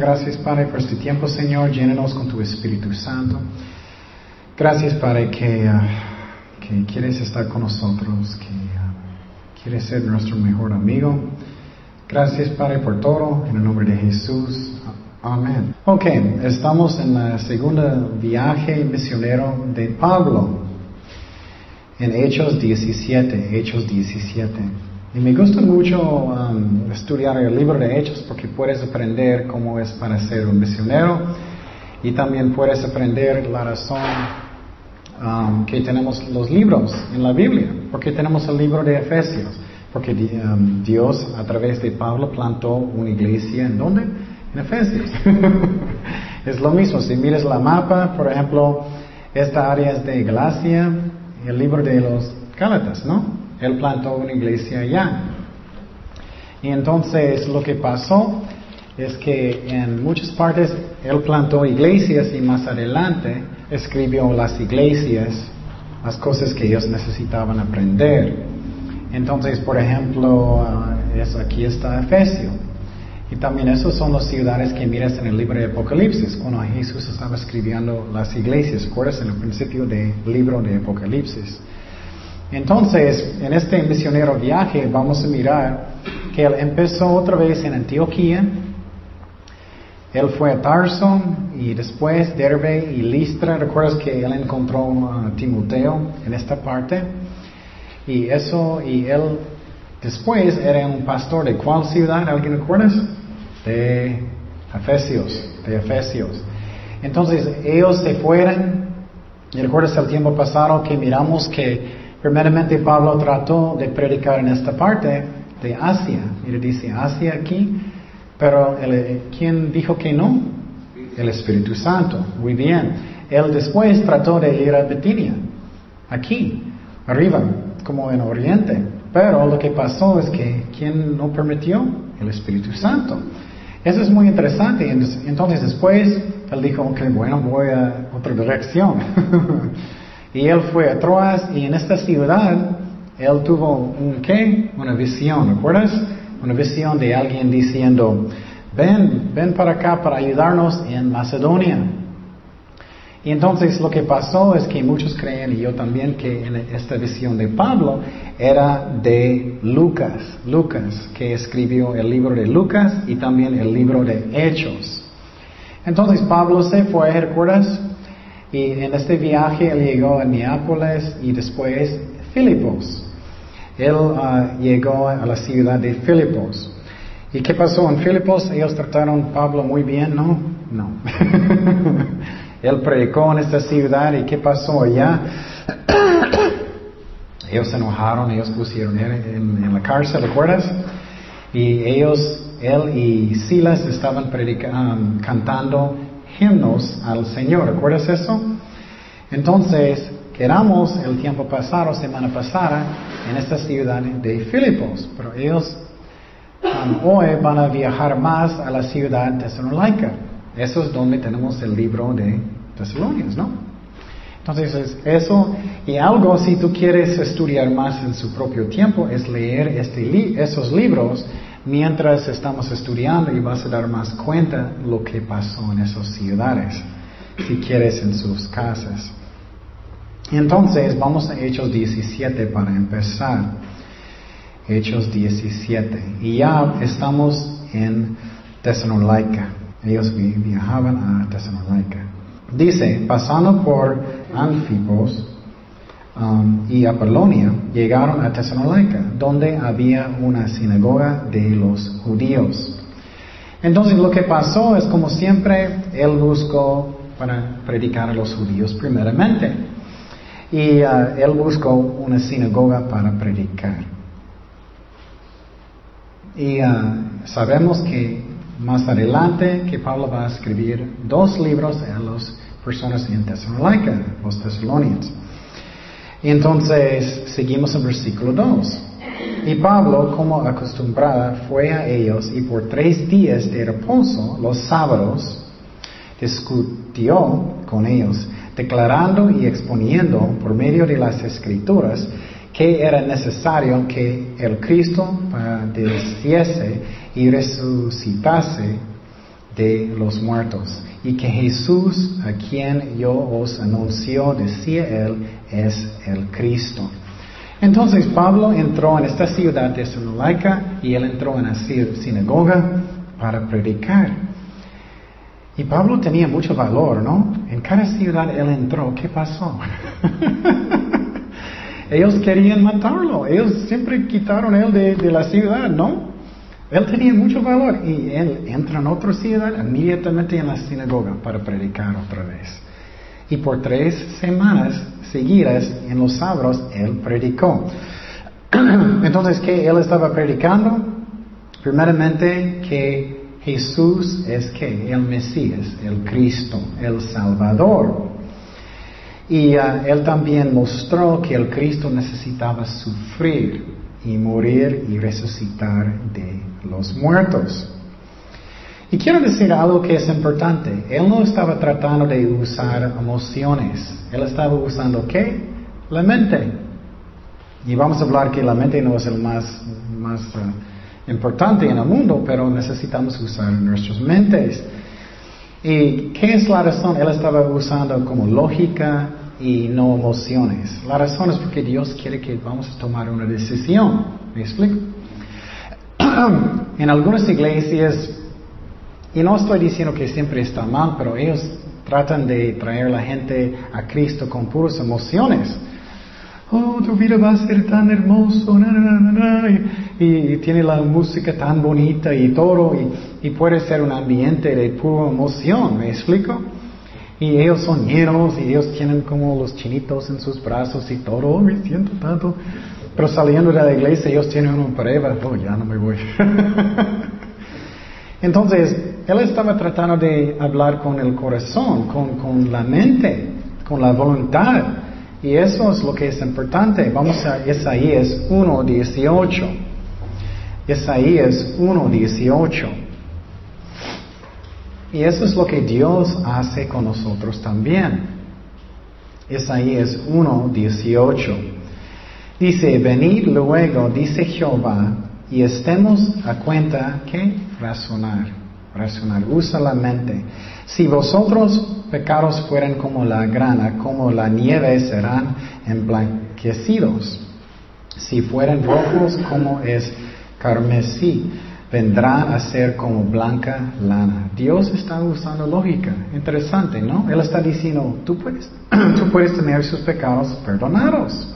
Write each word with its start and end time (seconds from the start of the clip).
Gracias, 0.00 0.38
Padre, 0.38 0.64
por 0.64 0.80
este 0.80 0.96
tiempo, 0.96 1.28
Señor. 1.28 1.70
Llénanos 1.70 2.14
con 2.14 2.26
tu 2.26 2.40
Espíritu 2.40 2.90
Santo. 2.94 3.38
Gracias, 4.56 4.94
Padre, 4.94 5.30
que, 5.30 5.68
ah, 5.68 5.82
que 6.58 6.86
quieres 6.90 7.20
estar 7.20 7.46
con 7.48 7.60
nosotros, 7.60 8.34
que 8.36 8.46
ah, 8.78 8.94
quieres 9.62 9.84
ser 9.84 10.02
nuestro 10.02 10.36
mejor 10.36 10.72
amigo. 10.72 11.14
Gracias, 12.08 12.48
Padre, 12.48 12.78
por 12.78 12.98
todo. 12.98 13.44
En 13.50 13.56
el 13.56 13.62
nombre 13.62 13.84
de 13.90 13.96
Jesús. 13.98 14.72
Amén. 15.22 15.74
Ok, 15.84 16.06
estamos 16.44 16.98
en 16.98 17.12
la 17.12 17.38
segunda 17.38 18.08
viaje 18.18 18.82
misionero 18.82 19.66
de 19.74 19.88
Pablo. 19.88 20.60
En 21.98 22.16
Hechos 22.16 22.58
17, 22.58 23.58
Hechos 23.58 23.86
17. 23.86 24.50
Y 25.12 25.18
me 25.18 25.32
gusta 25.32 25.60
mucho 25.60 26.00
um, 26.00 26.92
estudiar 26.92 27.36
el 27.38 27.56
libro 27.56 27.76
de 27.76 27.98
Hechos 27.98 28.24
porque 28.28 28.46
puedes 28.46 28.80
aprender 28.80 29.48
cómo 29.48 29.80
es 29.80 29.90
para 29.94 30.20
ser 30.20 30.46
un 30.46 30.60
misionero 30.60 31.18
y 32.00 32.12
también 32.12 32.52
puedes 32.52 32.84
aprender 32.84 33.44
la 33.48 33.64
razón 33.64 33.98
um, 35.20 35.66
que 35.66 35.80
tenemos 35.80 36.22
los 36.28 36.48
libros 36.48 36.94
en 37.12 37.24
la 37.24 37.32
Biblia. 37.32 37.66
Porque 37.90 38.12
tenemos 38.12 38.46
el 38.46 38.56
libro 38.56 38.84
de 38.84 38.98
Efesios. 38.98 39.48
Porque 39.92 40.12
um, 40.12 40.84
Dios 40.84 41.26
a 41.36 41.42
través 41.42 41.82
de 41.82 41.90
Pablo 41.90 42.30
plantó 42.30 42.76
una 42.76 43.10
iglesia 43.10 43.66
en 43.66 43.78
dónde? 43.78 44.02
En 44.54 44.60
Efesios. 44.60 45.10
es 46.46 46.60
lo 46.60 46.70
mismo. 46.70 47.00
Si 47.00 47.16
miras 47.16 47.42
la 47.42 47.58
mapa, 47.58 48.16
por 48.16 48.30
ejemplo, 48.30 48.84
esta 49.34 49.72
área 49.72 49.90
es 49.90 50.06
de 50.06 50.22
Galacia, 50.22 50.88
el 51.44 51.58
libro 51.58 51.82
de 51.82 52.00
los 52.00 52.32
Gálatas, 52.56 53.04
¿no? 53.04 53.49
Él 53.60 53.76
plantó 53.78 54.16
una 54.16 54.32
iglesia 54.32 54.80
allá. 54.80 55.20
Y 56.62 56.68
entonces 56.68 57.48
lo 57.48 57.62
que 57.62 57.74
pasó 57.74 58.42
es 58.96 59.16
que 59.16 59.68
en 59.68 60.02
muchas 60.02 60.30
partes 60.30 60.72
él 61.04 61.20
plantó 61.20 61.64
iglesias 61.64 62.28
y 62.34 62.40
más 62.40 62.66
adelante 62.66 63.42
escribió 63.70 64.32
las 64.32 64.60
iglesias, 64.60 65.46
las 66.04 66.16
cosas 66.16 66.52
que 66.52 66.66
ellos 66.66 66.86
necesitaban 66.88 67.60
aprender. 67.60 68.50
Entonces, 69.12 69.58
por 69.60 69.78
ejemplo, 69.78 70.62
ah, 70.66 70.96
es, 71.16 71.34
aquí 71.36 71.64
está 71.64 72.00
Efesio. 72.00 72.50
Y 73.30 73.36
también 73.36 73.68
esos 73.68 73.94
son 73.94 74.12
las 74.12 74.26
ciudades 74.26 74.72
que 74.72 74.86
miras 74.86 75.16
en 75.18 75.28
el 75.28 75.36
libro 75.36 75.58
de 75.58 75.66
Apocalipsis, 75.66 76.36
cuando 76.36 76.62
Jesús 76.62 77.08
estaba 77.08 77.36
escribiendo 77.36 78.08
las 78.12 78.34
iglesias. 78.34 78.84
¿Recuerdas 78.86 79.20
en 79.22 79.28
el 79.28 79.36
principio 79.36 79.86
del 79.86 80.14
libro 80.26 80.60
de 80.60 80.76
Apocalipsis? 80.76 81.60
Entonces, 82.52 83.36
en 83.40 83.52
este 83.52 83.82
misionero 83.82 84.34
viaje 84.34 84.88
vamos 84.90 85.24
a 85.24 85.28
mirar 85.28 85.86
que 86.34 86.44
él 86.44 86.54
empezó 86.58 87.08
otra 87.08 87.36
vez 87.36 87.62
en 87.64 87.74
Antioquía, 87.74 88.44
él 90.12 90.28
fue 90.30 90.50
a 90.50 90.60
Tarso 90.60 91.22
y 91.56 91.72
después 91.72 92.36
Derbe 92.36 92.92
y 92.92 93.02
Listra. 93.02 93.56
¿Recuerdas 93.56 93.94
que 93.94 94.24
él 94.24 94.32
encontró 94.32 95.08
a 95.12 95.30
Timoteo 95.36 96.10
en 96.26 96.34
esta 96.34 96.56
parte? 96.56 97.00
Y 98.08 98.28
eso, 98.28 98.82
y 98.84 99.06
él 99.06 99.38
después 100.02 100.58
era 100.58 100.84
un 100.86 101.02
pastor 101.02 101.44
de 101.44 101.54
cuál 101.54 101.84
ciudad? 101.84 102.28
¿Alguien 102.28 102.58
recuerda? 102.58 102.90
De 103.64 104.24
Efesios, 104.74 105.48
de 105.64 105.76
Efesios. 105.76 106.42
Entonces 107.02 107.48
ellos 107.64 108.02
se 108.02 108.14
fueron, 108.14 108.86
recuerdas 109.52 109.96
el 109.96 110.08
tiempo 110.08 110.34
pasado 110.34 110.82
que 110.82 110.96
miramos 110.96 111.48
que 111.48 111.99
Primeramente 112.22 112.78
Pablo 112.78 113.16
trató 113.16 113.76
de 113.78 113.88
predicar 113.88 114.40
en 114.40 114.48
esta 114.48 114.72
parte 114.72 115.24
de 115.62 115.74
Asia. 115.74 116.20
Mira, 116.44 116.58
dice 116.58 116.92
Asia 116.92 117.34
aquí, 117.40 117.80
pero 118.38 118.76
¿quién 119.36 119.72
dijo 119.72 119.96
que 119.96 120.12
no? 120.12 120.40
El 121.16 121.28
Espíritu 121.28 121.74
Santo. 121.74 122.24
Muy 122.38 122.54
bien. 122.54 122.92
Él 123.30 123.52
después 123.52 124.04
trató 124.04 124.38
de 124.38 124.64
ir 124.64 124.74
a 124.74 124.82
Betinia, 124.82 125.32
aquí, 126.10 126.62
arriba, 127.06 127.40
como 127.84 128.10
en 128.10 128.20
Oriente. 128.20 128.78
Pero 129.12 129.46
lo 129.46 129.58
que 129.58 129.70
pasó 129.70 130.20
es 130.20 130.28
que 130.30 130.64
¿quién 130.76 131.16
no 131.16 131.28
permitió? 131.28 131.84
El 132.20 132.28
Espíritu 132.28 132.72
Santo. 132.72 133.18
Eso 133.82 134.02
es 134.02 134.10
muy 134.10 134.28
interesante. 134.28 134.90
Entonces 134.90 135.62
después 135.62 136.22
él 136.50 136.62
dijo, 136.62 136.82
ok, 136.82 137.00
bueno, 137.10 137.40
voy 137.40 137.68
a 137.68 138.08
otra 138.14 138.34
dirección. 138.34 138.96
Y 140.32 140.46
él 140.46 140.60
fue 140.72 140.88
a 140.88 140.98
Troas 140.98 141.50
y 141.54 141.64
en 141.64 141.74
esta 141.74 141.96
ciudad 141.96 142.78
él 143.18 143.42
tuvo 143.44 143.94
un 143.98 144.22
qué? 144.22 144.70
Una 144.76 144.94
visión, 144.94 145.56
¿recuerdas? 145.56 145.92
Una 146.42 146.54
visión 146.54 146.98
de 146.98 147.14
alguien 147.14 147.50
diciendo, 147.50 148.28
ven, 148.74 149.30
ven 149.34 149.52
para 149.52 149.72
acá 149.72 150.00
para 150.02 150.16
ayudarnos 150.16 150.82
en 150.88 151.10
Macedonia. 151.10 151.78
Y 153.22 153.30
entonces 153.30 153.78
lo 153.78 153.90
que 153.90 154.02
pasó 154.02 154.54
es 154.54 154.66
que 154.66 154.82
muchos 154.82 155.14
creen, 155.14 155.52
y 155.52 155.56
yo 155.58 155.74
también, 155.74 156.14
que 156.14 156.46
en 156.46 156.56
esta 156.56 156.96
visión 156.96 157.36
de 157.36 157.48
Pablo 157.48 158.00
era 158.38 158.88
de 159.02 159.58
Lucas, 159.62 160.38
Lucas, 160.46 161.10
que 161.12 161.34
escribió 161.34 161.94
el 161.94 162.08
libro 162.08 162.34
de 162.34 162.46
Lucas 162.46 163.02
y 163.06 163.16
también 163.16 163.58
el 163.58 163.74
libro 163.74 164.02
de 164.02 164.30
Hechos. 164.32 165.04
Entonces 165.84 166.22
Pablo 166.22 166.62
se 166.62 166.84
fue, 166.84 167.20
¿recuerdas? 167.20 167.78
Y 168.52 168.72
en 168.72 168.94
este 168.94 169.16
viaje 169.16 169.70
él 169.70 169.84
llegó 169.84 170.18
a 170.18 170.24
Neápolis 170.24 171.16
y 171.22 171.32
después 171.32 172.00
Filipos. 172.34 173.04
Él 173.78 173.96
ah, 174.16 174.56
llegó 174.60 175.08
a 175.08 175.24
la 175.24 175.36
ciudad 175.36 175.78
de 175.78 175.94
Filipos. 175.94 176.70
¿Y 177.32 177.40
qué 177.40 177.54
pasó 177.54 177.88
en 177.88 177.98
Filipos? 177.98 178.50
Ellos 178.50 178.74
trataron 178.74 179.26
a 179.30 179.32
Pablo 179.32 179.62
muy 179.62 179.84
bien, 179.84 180.16
¿no? 180.16 180.36
No. 180.70 180.90
él 182.62 182.80
predicó 182.80 183.32
en 183.32 183.38
esta 183.38 183.60
ciudad 183.60 184.12
y 184.14 184.24
¿qué 184.24 184.36
pasó 184.38 184.82
allá? 184.82 185.20
ellos 187.50 187.68
se 187.68 187.76
enojaron, 187.76 188.32
ellos 188.32 188.50
pusieron 188.50 188.98
él 188.98 189.12
en, 189.36 189.72
la 189.72 189.80
cárcel, 189.80 190.22
¿recuerdas? 190.22 190.68
Y 191.52 191.84
ellos, 191.84 192.18
él 192.60 192.96
y 192.96 193.34
Silas 193.36 193.86
estaban 193.86 194.28
predicando, 194.28 195.24
cantando 195.24 195.96
himnos 196.38 197.00
al 197.04 197.26
Señor. 197.26 197.74
¿Recuerdas 197.74 198.08
eso? 198.08 198.40
Entonces, 199.30 200.10
quedamos 200.36 200.96
el 200.96 201.18
tiempo 201.18 201.44
pasado, 201.44 201.94
semana 201.94 202.28
pasada, 202.28 202.84
en 203.30 203.36
esta 203.36 203.58
ciudad 203.58 204.02
de 204.02 204.40
Filipos, 204.46 205.08
pero 205.16 205.34
ellos 205.34 205.76
um, 206.62 207.06
hoy 207.08 207.26
van 207.42 207.58
a 207.58 207.68
viajar 207.68 208.18
más 208.18 208.58
a 208.58 208.70
la 208.70 208.82
ciudad 208.82 209.38
Tesalónica. 209.38 210.12
Eso 210.56 210.82
es 210.82 210.92
donde 210.92 211.18
tenemos 211.18 211.62
el 211.62 211.76
libro 211.76 212.12
de 212.12 212.40
Tesalónicos, 212.76 213.36
¿no? 213.36 213.70
Entonces, 214.38 214.96
eso, 215.04 215.54
y 215.86 215.96
algo, 215.96 216.36
si 216.38 216.56
tú 216.56 216.72
quieres 216.72 217.18
estudiar 217.18 217.70
más 217.70 218.02
en 218.02 218.14
su 218.14 218.34
propio 218.34 218.66
tiempo, 218.66 219.06
es 219.08 219.28
leer 219.28 219.68
este 219.68 220.42
esos 220.42 220.72
libros 220.72 221.24
mientras 221.64 222.26
estamos 222.28 222.70
estudiando 222.70 223.32
y 223.32 223.40
vas 223.40 223.64
a 223.64 223.68
dar 223.68 223.86
más 223.86 224.10
cuenta 224.14 224.72
lo 224.84 225.02
que 225.04 225.20
pasó 225.20 225.72
en 225.72 225.80
esas 225.80 226.08
ciudades, 226.14 226.82
si 227.46 227.56
quieres 227.56 228.02
en 228.02 228.14
sus 228.14 228.48
casas. 228.48 229.12
Entonces, 230.32 230.98
vamos 230.98 231.28
a 231.28 231.38
Hechos 231.38 231.72
17 231.72 232.46
para 232.46 232.70
empezar. 232.70 233.52
Hechos 234.68 235.12
17. 235.12 236.18
Y 236.20 236.38
ya 236.38 236.74
estamos 236.80 237.60
en 237.72 238.16
Tesalónica. 238.62 239.48
Ellos 239.82 240.14
viajaban 240.14 241.22
a 241.22 241.28
Tesalónica. 241.28 241.98
Dice, 242.52 243.04
pasando 243.08 243.62
por 243.62 244.00
Anfipos, 244.34 245.26
Um, 246.20 246.66
y 246.68 246.84
Apolonia 246.84 247.50
llegaron 247.72 248.22
a 248.22 248.30
Tesalónica, 248.30 249.00
donde 249.18 249.56
había 249.56 250.06
una 250.20 250.46
sinagoga 250.48 251.24
de 251.30 251.48
los 251.50 251.88
judíos. 252.04 252.78
Entonces 253.62 253.96
lo 253.96 254.10
que 254.10 254.22
pasó 254.24 254.76
es 254.76 254.84
como 254.84 255.08
siempre, 255.08 255.76
él 255.94 256.18
buscó 256.18 257.00
para 257.18 257.60
predicar 257.64 258.10
a 258.10 258.12
los 258.12 258.34
judíos 258.34 258.74
primeramente. 258.74 259.50
Y 260.52 260.82
uh, 260.82 261.16
él 261.16 261.30
buscó 261.30 261.72
una 261.72 262.18
sinagoga 262.18 262.86
para 262.86 263.12
predicar. 263.12 263.78
Y 266.36 266.60
uh, 266.60 267.24
sabemos 267.24 267.80
que 267.80 268.22
más 268.58 268.86
adelante 268.86 269.64
que 269.70 269.78
Pablo 269.78 270.10
va 270.10 270.24
a 270.24 270.28
escribir 270.28 270.96
dos 271.08 271.38
libros 271.38 271.80
a 271.82 271.98
las 271.98 272.34
personas 272.62 273.08
en 273.08 273.24
Tesalónica, 273.24 274.02
los 274.22 274.38
tesalonians. 274.42 275.10
Entonces, 276.22 277.22
seguimos 277.34 277.74
en 277.74 277.84
versículo 277.84 278.32
2. 278.32 278.82
Y 279.46 279.54
Pablo, 279.54 280.14
como 280.16 280.42
acostumbrada, 280.42 281.46
fue 281.48 281.72
a 281.72 281.88
ellos 281.88 282.30
y 282.34 282.42
por 282.42 282.68
tres 282.68 283.08
días 283.08 283.50
de 283.50 283.64
reposo, 283.64 284.38
los 284.40 284.58
sábados, 284.58 285.38
discutió 286.20 287.54
con 287.64 287.86
ellos, 287.86 288.28
declarando 288.54 289.30
y 289.30 289.46
exponiendo 289.46 290.18
por 290.42 290.54
medio 290.54 290.86
de 290.86 290.98
las 290.98 291.22
escrituras 291.22 292.06
que 292.52 292.82
era 292.82 293.00
necesario 293.00 293.86
que 293.86 294.34
el 294.38 294.58
Cristo 294.58 295.18
padeciese 295.30 296.82
y 297.14 297.30
resucitase 297.30 298.76
de 299.56 299.94
los 299.96 300.20
muertos. 300.20 300.82
Y 301.02 301.14
que 301.14 301.28
Jesús, 301.28 302.18
a 302.24 302.32
quien 302.32 302.98
yo 302.98 303.12
os 303.12 303.58
anunció, 303.60 304.34
decía 304.34 305.06
él, 305.06 305.26
es 305.50 305.90
el 306.06 306.26
Cristo. 306.26 306.90
Entonces 307.60 308.06
Pablo 308.06 308.52
entró 308.52 308.98
en 308.98 309.04
esta 309.04 309.26
ciudad 309.26 309.70
de 309.70 309.84
Sonolaica 309.84 310.78
y 310.82 310.94
él 310.94 311.04
entró 311.04 311.38
en 311.38 311.46
la 311.46 311.54
sinagoga 311.54 312.82
para 313.18 313.46
predicar. 313.46 314.10
Y 315.56 315.64
Pablo 315.64 316.00
tenía 316.00 316.26
mucho 316.26 316.54
valor, 316.54 317.02
¿no? 317.02 317.34
En 317.50 317.60
cada 317.60 317.84
ciudad 317.84 318.30
él 318.30 318.48
entró, 318.48 318.94
¿qué 318.94 319.08
pasó? 319.08 319.58
Ellos 321.90 322.14
querían 322.20 322.62
matarlo, 322.62 323.26
ellos 323.26 323.64
siempre 323.66 324.06
quitaron 324.06 324.54
él 324.54 324.72
de, 324.72 324.94
de 324.94 325.10
la 325.10 325.24
ciudad, 325.24 325.68
¿no? 325.68 326.10
Él 326.70 326.86
tenía 326.86 327.12
mucho 327.12 327.42
valor 327.42 327.80
y 327.84 328.12
él 328.12 328.44
entra 328.46 328.78
en 328.78 328.86
otra 328.86 329.12
ciudad 329.12 329.52
inmediatamente 329.58 330.38
en 330.38 330.46
la 330.46 330.56
sinagoga 330.56 331.14
para 331.20 331.40
predicar 331.40 331.96
otra 331.96 332.22
vez. 332.22 332.62
Y 333.30 333.36
por 333.36 333.62
tres 333.62 333.94
semanas 334.20 334.82
seguidas 335.10 335.70
en 335.88 335.98
los 335.98 336.14
sábados 336.14 336.62
él 336.74 337.00
predicó. 337.02 337.64
Entonces, 338.52 339.40
¿qué 339.40 339.66
él 339.66 339.78
estaba 339.78 340.12
predicando? 340.12 340.76
Primeramente 341.62 342.62
que 342.68 343.20
Jesús 343.42 344.24
es 344.26 344.50
que 344.50 344.92
el 344.92 345.00
Mesías, 345.00 345.74
el 345.82 346.04
Cristo, 346.04 346.60
el 346.80 347.00
Salvador. 347.00 348.10
Y 349.28 349.56
uh, 349.56 349.86
él 349.86 350.02
también 350.04 350.52
mostró 350.54 351.22
que 351.22 351.34
el 351.34 351.48
Cristo 351.48 351.88
necesitaba 351.88 352.64
sufrir 352.66 353.64
y 354.04 354.16
morir 354.16 354.86
y 354.88 354.98
resucitar 354.98 356.10
de 356.12 356.42
los 356.68 356.94
muertos. 356.96 357.68
Y 358.92 358.98
quiero 358.98 359.20
decir 359.20 359.52
algo 359.52 359.80
que 359.80 359.94
es 359.94 360.08
importante. 360.08 360.84
Él 360.90 361.08
no 361.08 361.22
estaba 361.22 361.58
tratando 361.58 362.06
de 362.06 362.26
usar 362.26 362.92
emociones. 362.98 363.88
Él 364.10 364.22
estaba 364.22 364.52
usando 364.52 365.06
qué? 365.06 365.48
La 365.90 366.02
mente. 366.02 366.52
Y 367.66 367.74
vamos 367.74 368.00
a 368.00 368.04
hablar 368.04 368.30
que 368.30 368.42
la 368.42 368.54
mente 368.54 368.82
no 368.82 368.96
es 368.96 369.06
el 369.06 369.18
más, 369.18 369.62
más 369.96 370.20
uh, 370.34 371.10
importante 371.10 371.68
en 371.68 371.78
el 371.78 371.84
mundo, 371.84 372.22
pero 372.26 372.50
necesitamos 372.50 373.20
usar 373.20 373.52
nuestras 373.52 374.00
mentes. 374.00 374.62
¿Y 375.62 376.08
qué 376.12 376.34
es 376.34 376.48
la 376.48 376.62
razón? 376.62 376.96
Él 376.96 377.08
estaba 377.08 377.42
usando 377.42 378.02
como 378.04 378.26
lógica 378.26 379.10
y 379.38 379.68
no 379.68 379.94
emociones. 379.94 380.82
La 380.88 380.98
razón 380.98 381.30
es 381.30 381.36
porque 381.36 381.62
Dios 381.62 381.94
quiere 382.00 382.20
que 382.20 382.36
vamos 382.36 382.68
a 382.70 382.78
tomar 382.78 383.08
una 383.08 383.26
decisión. 383.26 384.04
¿Me 384.34 384.40
explico? 384.40 384.76
en 386.78 386.90
algunas 386.90 387.28
iglesias, 387.28 388.19
y 389.14 389.22
no 389.22 389.36
estoy 389.36 389.58
diciendo 389.58 389.92
que 389.92 390.08
siempre 390.08 390.42
está 390.42 390.64
mal, 390.64 390.94
pero 390.96 391.16
ellos 391.16 391.44
tratan 391.84 392.26
de 392.26 392.52
traer 392.52 392.86
a 392.86 392.90
la 392.90 393.02
gente 393.02 393.54
a 393.72 393.86
Cristo 393.86 394.28
con 394.28 394.46
puras 394.46 394.78
emociones. 394.78 395.56
Oh, 396.52 396.80
tu 396.84 396.96
vida 396.96 397.16
va 397.16 397.30
a 397.30 397.36
ser 397.36 397.66
tan 397.66 397.90
hermoso, 397.90 398.58
y, 399.98 400.36
tiene 400.38 400.62
la 400.62 400.80
música 400.82 401.36
tan 401.36 401.62
bonita 401.62 402.12
y 402.12 402.28
todo, 402.28 402.74
y, 402.74 403.28
y 403.28 403.30
puede 403.30 403.60
ser 403.60 403.82
un 403.82 403.92
ambiente 403.92 404.54
de 404.54 404.70
pura 404.70 405.10
emoción, 405.10 405.78
¿me 405.78 405.90
explico? 405.90 406.40
Y 407.20 407.36
ellos 407.36 407.62
son 407.62 407.86
llenos 407.86 408.38
y 408.38 408.48
ellos 408.48 408.72
tienen 408.78 409.02
como 409.02 409.38
los 409.38 409.54
chinitos 409.54 410.08
en 410.08 410.20
sus 410.20 410.42
brazos 410.42 410.90
y 410.90 410.96
todo, 410.96 411.28
oh, 411.28 411.40
me 411.40 411.60
siento 411.62 411.92
tanto. 412.00 412.34
Pero 412.96 413.08
saliendo 413.08 413.52
de 413.52 413.62
la 413.62 413.72
iglesia 413.72 414.10
ellos 414.10 414.28
tienen 414.28 414.54
una 414.54 414.74
prueba, 414.74 415.14
oh, 415.22 415.36
ya 415.36 415.56
no 415.56 415.64
me 415.64 415.76
voy. 415.76 415.96
Entonces, 418.22 418.76
él 419.06 419.18
estaba 419.20 419.56
tratando 419.56 419.96
de 419.96 420.36
hablar 420.38 420.80
con 420.80 421.00
el 421.00 421.14
corazón, 421.14 421.88
con, 421.88 422.18
con 422.18 422.52
la 422.52 422.62
mente, 422.62 423.30
con 423.66 423.80
la 423.80 423.92
voluntad. 423.92 424.62
Y 425.22 425.34
eso 425.34 425.72
es 425.72 425.82
lo 425.82 425.94
que 425.94 426.08
es 426.08 426.20
importante. 426.20 426.90
Vamos 426.90 427.24
a 427.24 427.46
Isaías 427.48 428.28
1.18. 428.30 429.48
Isaías 430.68 431.54
1.18. 431.58 432.68
Y 434.92 435.02
eso 435.02 435.24
es 435.24 435.34
lo 435.34 435.46
que 435.46 435.60
Dios 435.60 436.16
hace 436.24 436.66
con 436.68 436.84
nosotros 436.84 437.40
también. 437.40 438.00
Isaías 439.28 439.96
1.18. 440.08 441.36
Dice, 442.38 442.78
venid 442.78 443.26
luego, 443.26 443.88
dice 443.90 444.24
Jehová, 444.24 444.96
y 445.30 445.42
estemos 445.42 446.14
a 446.24 446.34
cuenta 446.36 447.02
que 447.06 447.49
razonar, 447.60 448.26
razonar, 448.74 449.22
usa 449.28 449.60
la 449.60 449.74
mente. 449.74 450.24
Si 450.66 450.86
vosotros 450.86 451.84
pecados 451.90 452.40
fueran 452.48 452.74
como 452.74 453.04
la 453.04 453.26
grana, 453.26 453.78
como 453.78 454.10
la 454.10 454.28
nieve 454.28 454.80
serán 454.80 455.34
emblanquecidos. 455.66 457.20
Si 457.96 458.22
fueran 458.22 458.62
rojos 458.62 459.18
como 459.28 459.60
es 459.60 459.92
carmesí, 460.38 461.30
vendrá 461.70 462.34
a 462.34 462.40
ser 462.40 462.76
como 462.76 463.04
blanca 463.04 463.72
lana. 463.80 464.30
Dios 464.34 464.68
está 464.68 465.02
usando 465.02 465.46
lógica. 465.46 465.92
Interesante, 466.14 466.80
¿no? 466.80 467.10
Él 467.10 467.20
está 467.20 467.40
diciendo, 467.40 467.98
tú 468.04 468.16
puedes, 468.18 468.50
tú 468.96 469.10
puedes 469.10 469.36
tener 469.36 469.64
sus 469.64 469.80
pecados 469.80 470.28
perdonados. 470.44 471.28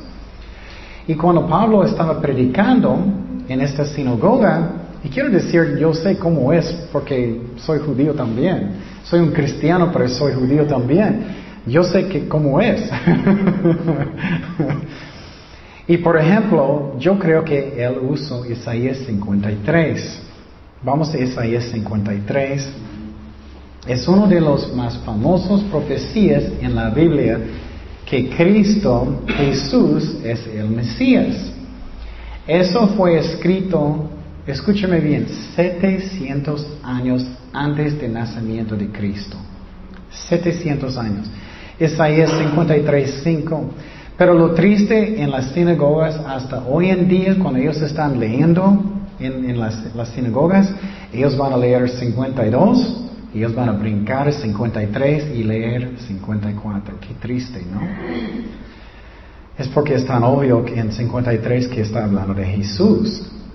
Y 1.06 1.14
cuando 1.14 1.46
Pablo 1.46 1.84
estaba 1.84 2.20
predicando 2.20 2.98
en 3.46 3.60
esta 3.60 3.84
sinagoga, 3.84 4.83
y 5.04 5.08
quiero 5.10 5.28
decir, 5.28 5.76
yo 5.78 5.92
sé 5.92 6.16
cómo 6.16 6.50
es, 6.50 6.64
porque 6.90 7.38
soy 7.58 7.78
judío 7.80 8.14
también. 8.14 8.70
Soy 9.04 9.20
un 9.20 9.32
cristiano, 9.32 9.90
pero 9.92 10.08
soy 10.08 10.32
judío 10.32 10.66
también. 10.66 11.26
Yo 11.66 11.84
sé 11.84 12.08
que 12.08 12.26
cómo 12.26 12.58
es. 12.58 12.80
y 15.86 15.98
por 15.98 16.16
ejemplo, 16.16 16.94
yo 16.98 17.18
creo 17.18 17.44
que 17.44 17.84
él 17.84 17.98
usó 18.00 18.46
Isaías 18.46 18.96
53. 19.06 20.22
Vamos 20.82 21.12
a 21.12 21.18
Isaías 21.18 21.64
53. 21.64 22.68
Es 23.86 24.08
uno 24.08 24.26
de 24.26 24.40
los 24.40 24.74
más 24.74 24.96
famosos 24.98 25.64
profecías 25.64 26.44
en 26.62 26.74
la 26.74 26.88
Biblia 26.88 27.40
que 28.06 28.30
Cristo, 28.30 29.22
Jesús, 29.36 30.16
es 30.24 30.46
el 30.46 30.70
Mesías. 30.70 31.52
Eso 32.46 32.88
fue 32.88 33.18
escrito, 33.18 34.08
escúchame 34.46 35.00
bien, 35.00 35.26
700 35.54 36.66
años 36.82 37.26
antes 37.52 37.98
del 38.00 38.12
nacimiento 38.12 38.76
de 38.76 38.88
Cristo. 38.88 39.36
700 40.10 40.96
años. 40.96 41.30
Isaías 41.78 42.30
53, 42.38 43.20
5. 43.24 43.70
Pero 44.16 44.34
lo 44.34 44.52
triste 44.52 45.20
en 45.20 45.30
las 45.30 45.50
sinagogas 45.52 46.16
hasta 46.26 46.64
hoy 46.66 46.90
en 46.90 47.08
día, 47.08 47.36
cuando 47.38 47.58
ellos 47.58 47.80
están 47.82 48.20
leyendo 48.20 48.82
en, 49.18 49.58
las, 49.58 49.82
sinagogas, 50.14 50.72
ellos 51.12 51.36
van 51.36 51.52
a 51.52 51.56
leer 51.56 51.88
52, 51.88 53.06
ellos 53.34 53.54
van 53.54 53.68
a 53.70 53.72
brincar 53.72 54.32
53 54.32 55.34
y 55.34 55.42
leer 55.42 55.98
54. 55.98 56.96
Qué 57.00 57.14
triste, 57.20 57.64
¿no? 57.72 57.80
Es 59.58 59.68
porque 59.68 59.94
es 59.94 60.04
tan 60.04 60.22
obvio 60.22 60.64
que 60.64 60.78
en 60.78 60.92
53 60.92 61.68
que 61.68 61.80
está 61.80 62.04
hablando 62.04 62.34
de 62.34 62.44
Jesús. 62.44 63.30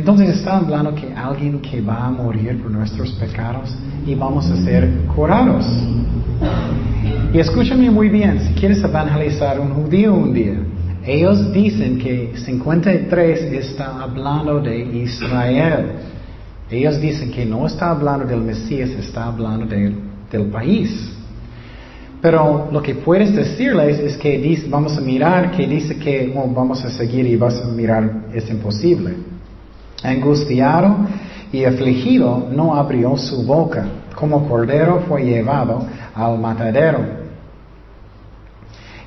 Entonces 0.00 0.30
está 0.30 0.56
hablando 0.56 0.94
que 0.94 1.12
alguien 1.12 1.60
que 1.60 1.82
va 1.82 2.06
a 2.06 2.10
morir 2.10 2.58
por 2.62 2.70
nuestros 2.70 3.10
pecados 3.16 3.76
y 4.06 4.14
vamos 4.14 4.50
a 4.50 4.56
ser 4.64 4.88
curados. 5.14 5.66
Y 7.34 7.38
escúchame 7.38 7.90
muy 7.90 8.08
bien, 8.08 8.40
si 8.40 8.54
quieres 8.54 8.82
evangelizar 8.82 9.60
un 9.60 9.74
judío 9.74 10.14
un 10.14 10.32
día, 10.32 10.56
ellos 11.04 11.52
dicen 11.52 11.98
que 11.98 12.32
53 12.34 13.52
está 13.52 14.00
hablando 14.00 14.58
de 14.60 14.78
Israel. 14.78 15.84
Ellos 16.70 16.98
dicen 16.98 17.30
que 17.30 17.44
no 17.44 17.66
está 17.66 17.90
hablando 17.90 18.24
del 18.24 18.40
Mesías, 18.40 18.88
está 18.92 19.26
hablando 19.26 19.66
del 19.66 20.46
país. 20.46 21.12
Pero 22.22 22.70
lo 22.72 22.80
que 22.80 22.94
puedes 22.94 23.36
decirles 23.36 23.98
es 23.98 24.16
que 24.16 24.66
vamos 24.70 24.96
a 24.96 25.02
mirar 25.02 25.50
que 25.50 25.66
dice 25.66 25.98
que 25.98 26.32
vamos 26.34 26.82
a 26.86 26.90
seguir 26.90 27.26
y 27.26 27.36
vas 27.36 27.60
a 27.62 27.66
mirar, 27.66 28.28
es 28.32 28.48
imposible. 28.48 29.28
Angustiado 30.02 30.96
y 31.52 31.64
afligido 31.64 32.48
no 32.50 32.74
abrió 32.74 33.16
su 33.16 33.44
boca, 33.44 33.84
como 34.14 34.48
cordero 34.48 35.04
fue 35.08 35.24
llevado 35.24 35.84
al 36.14 36.38
matadero. 36.38 37.20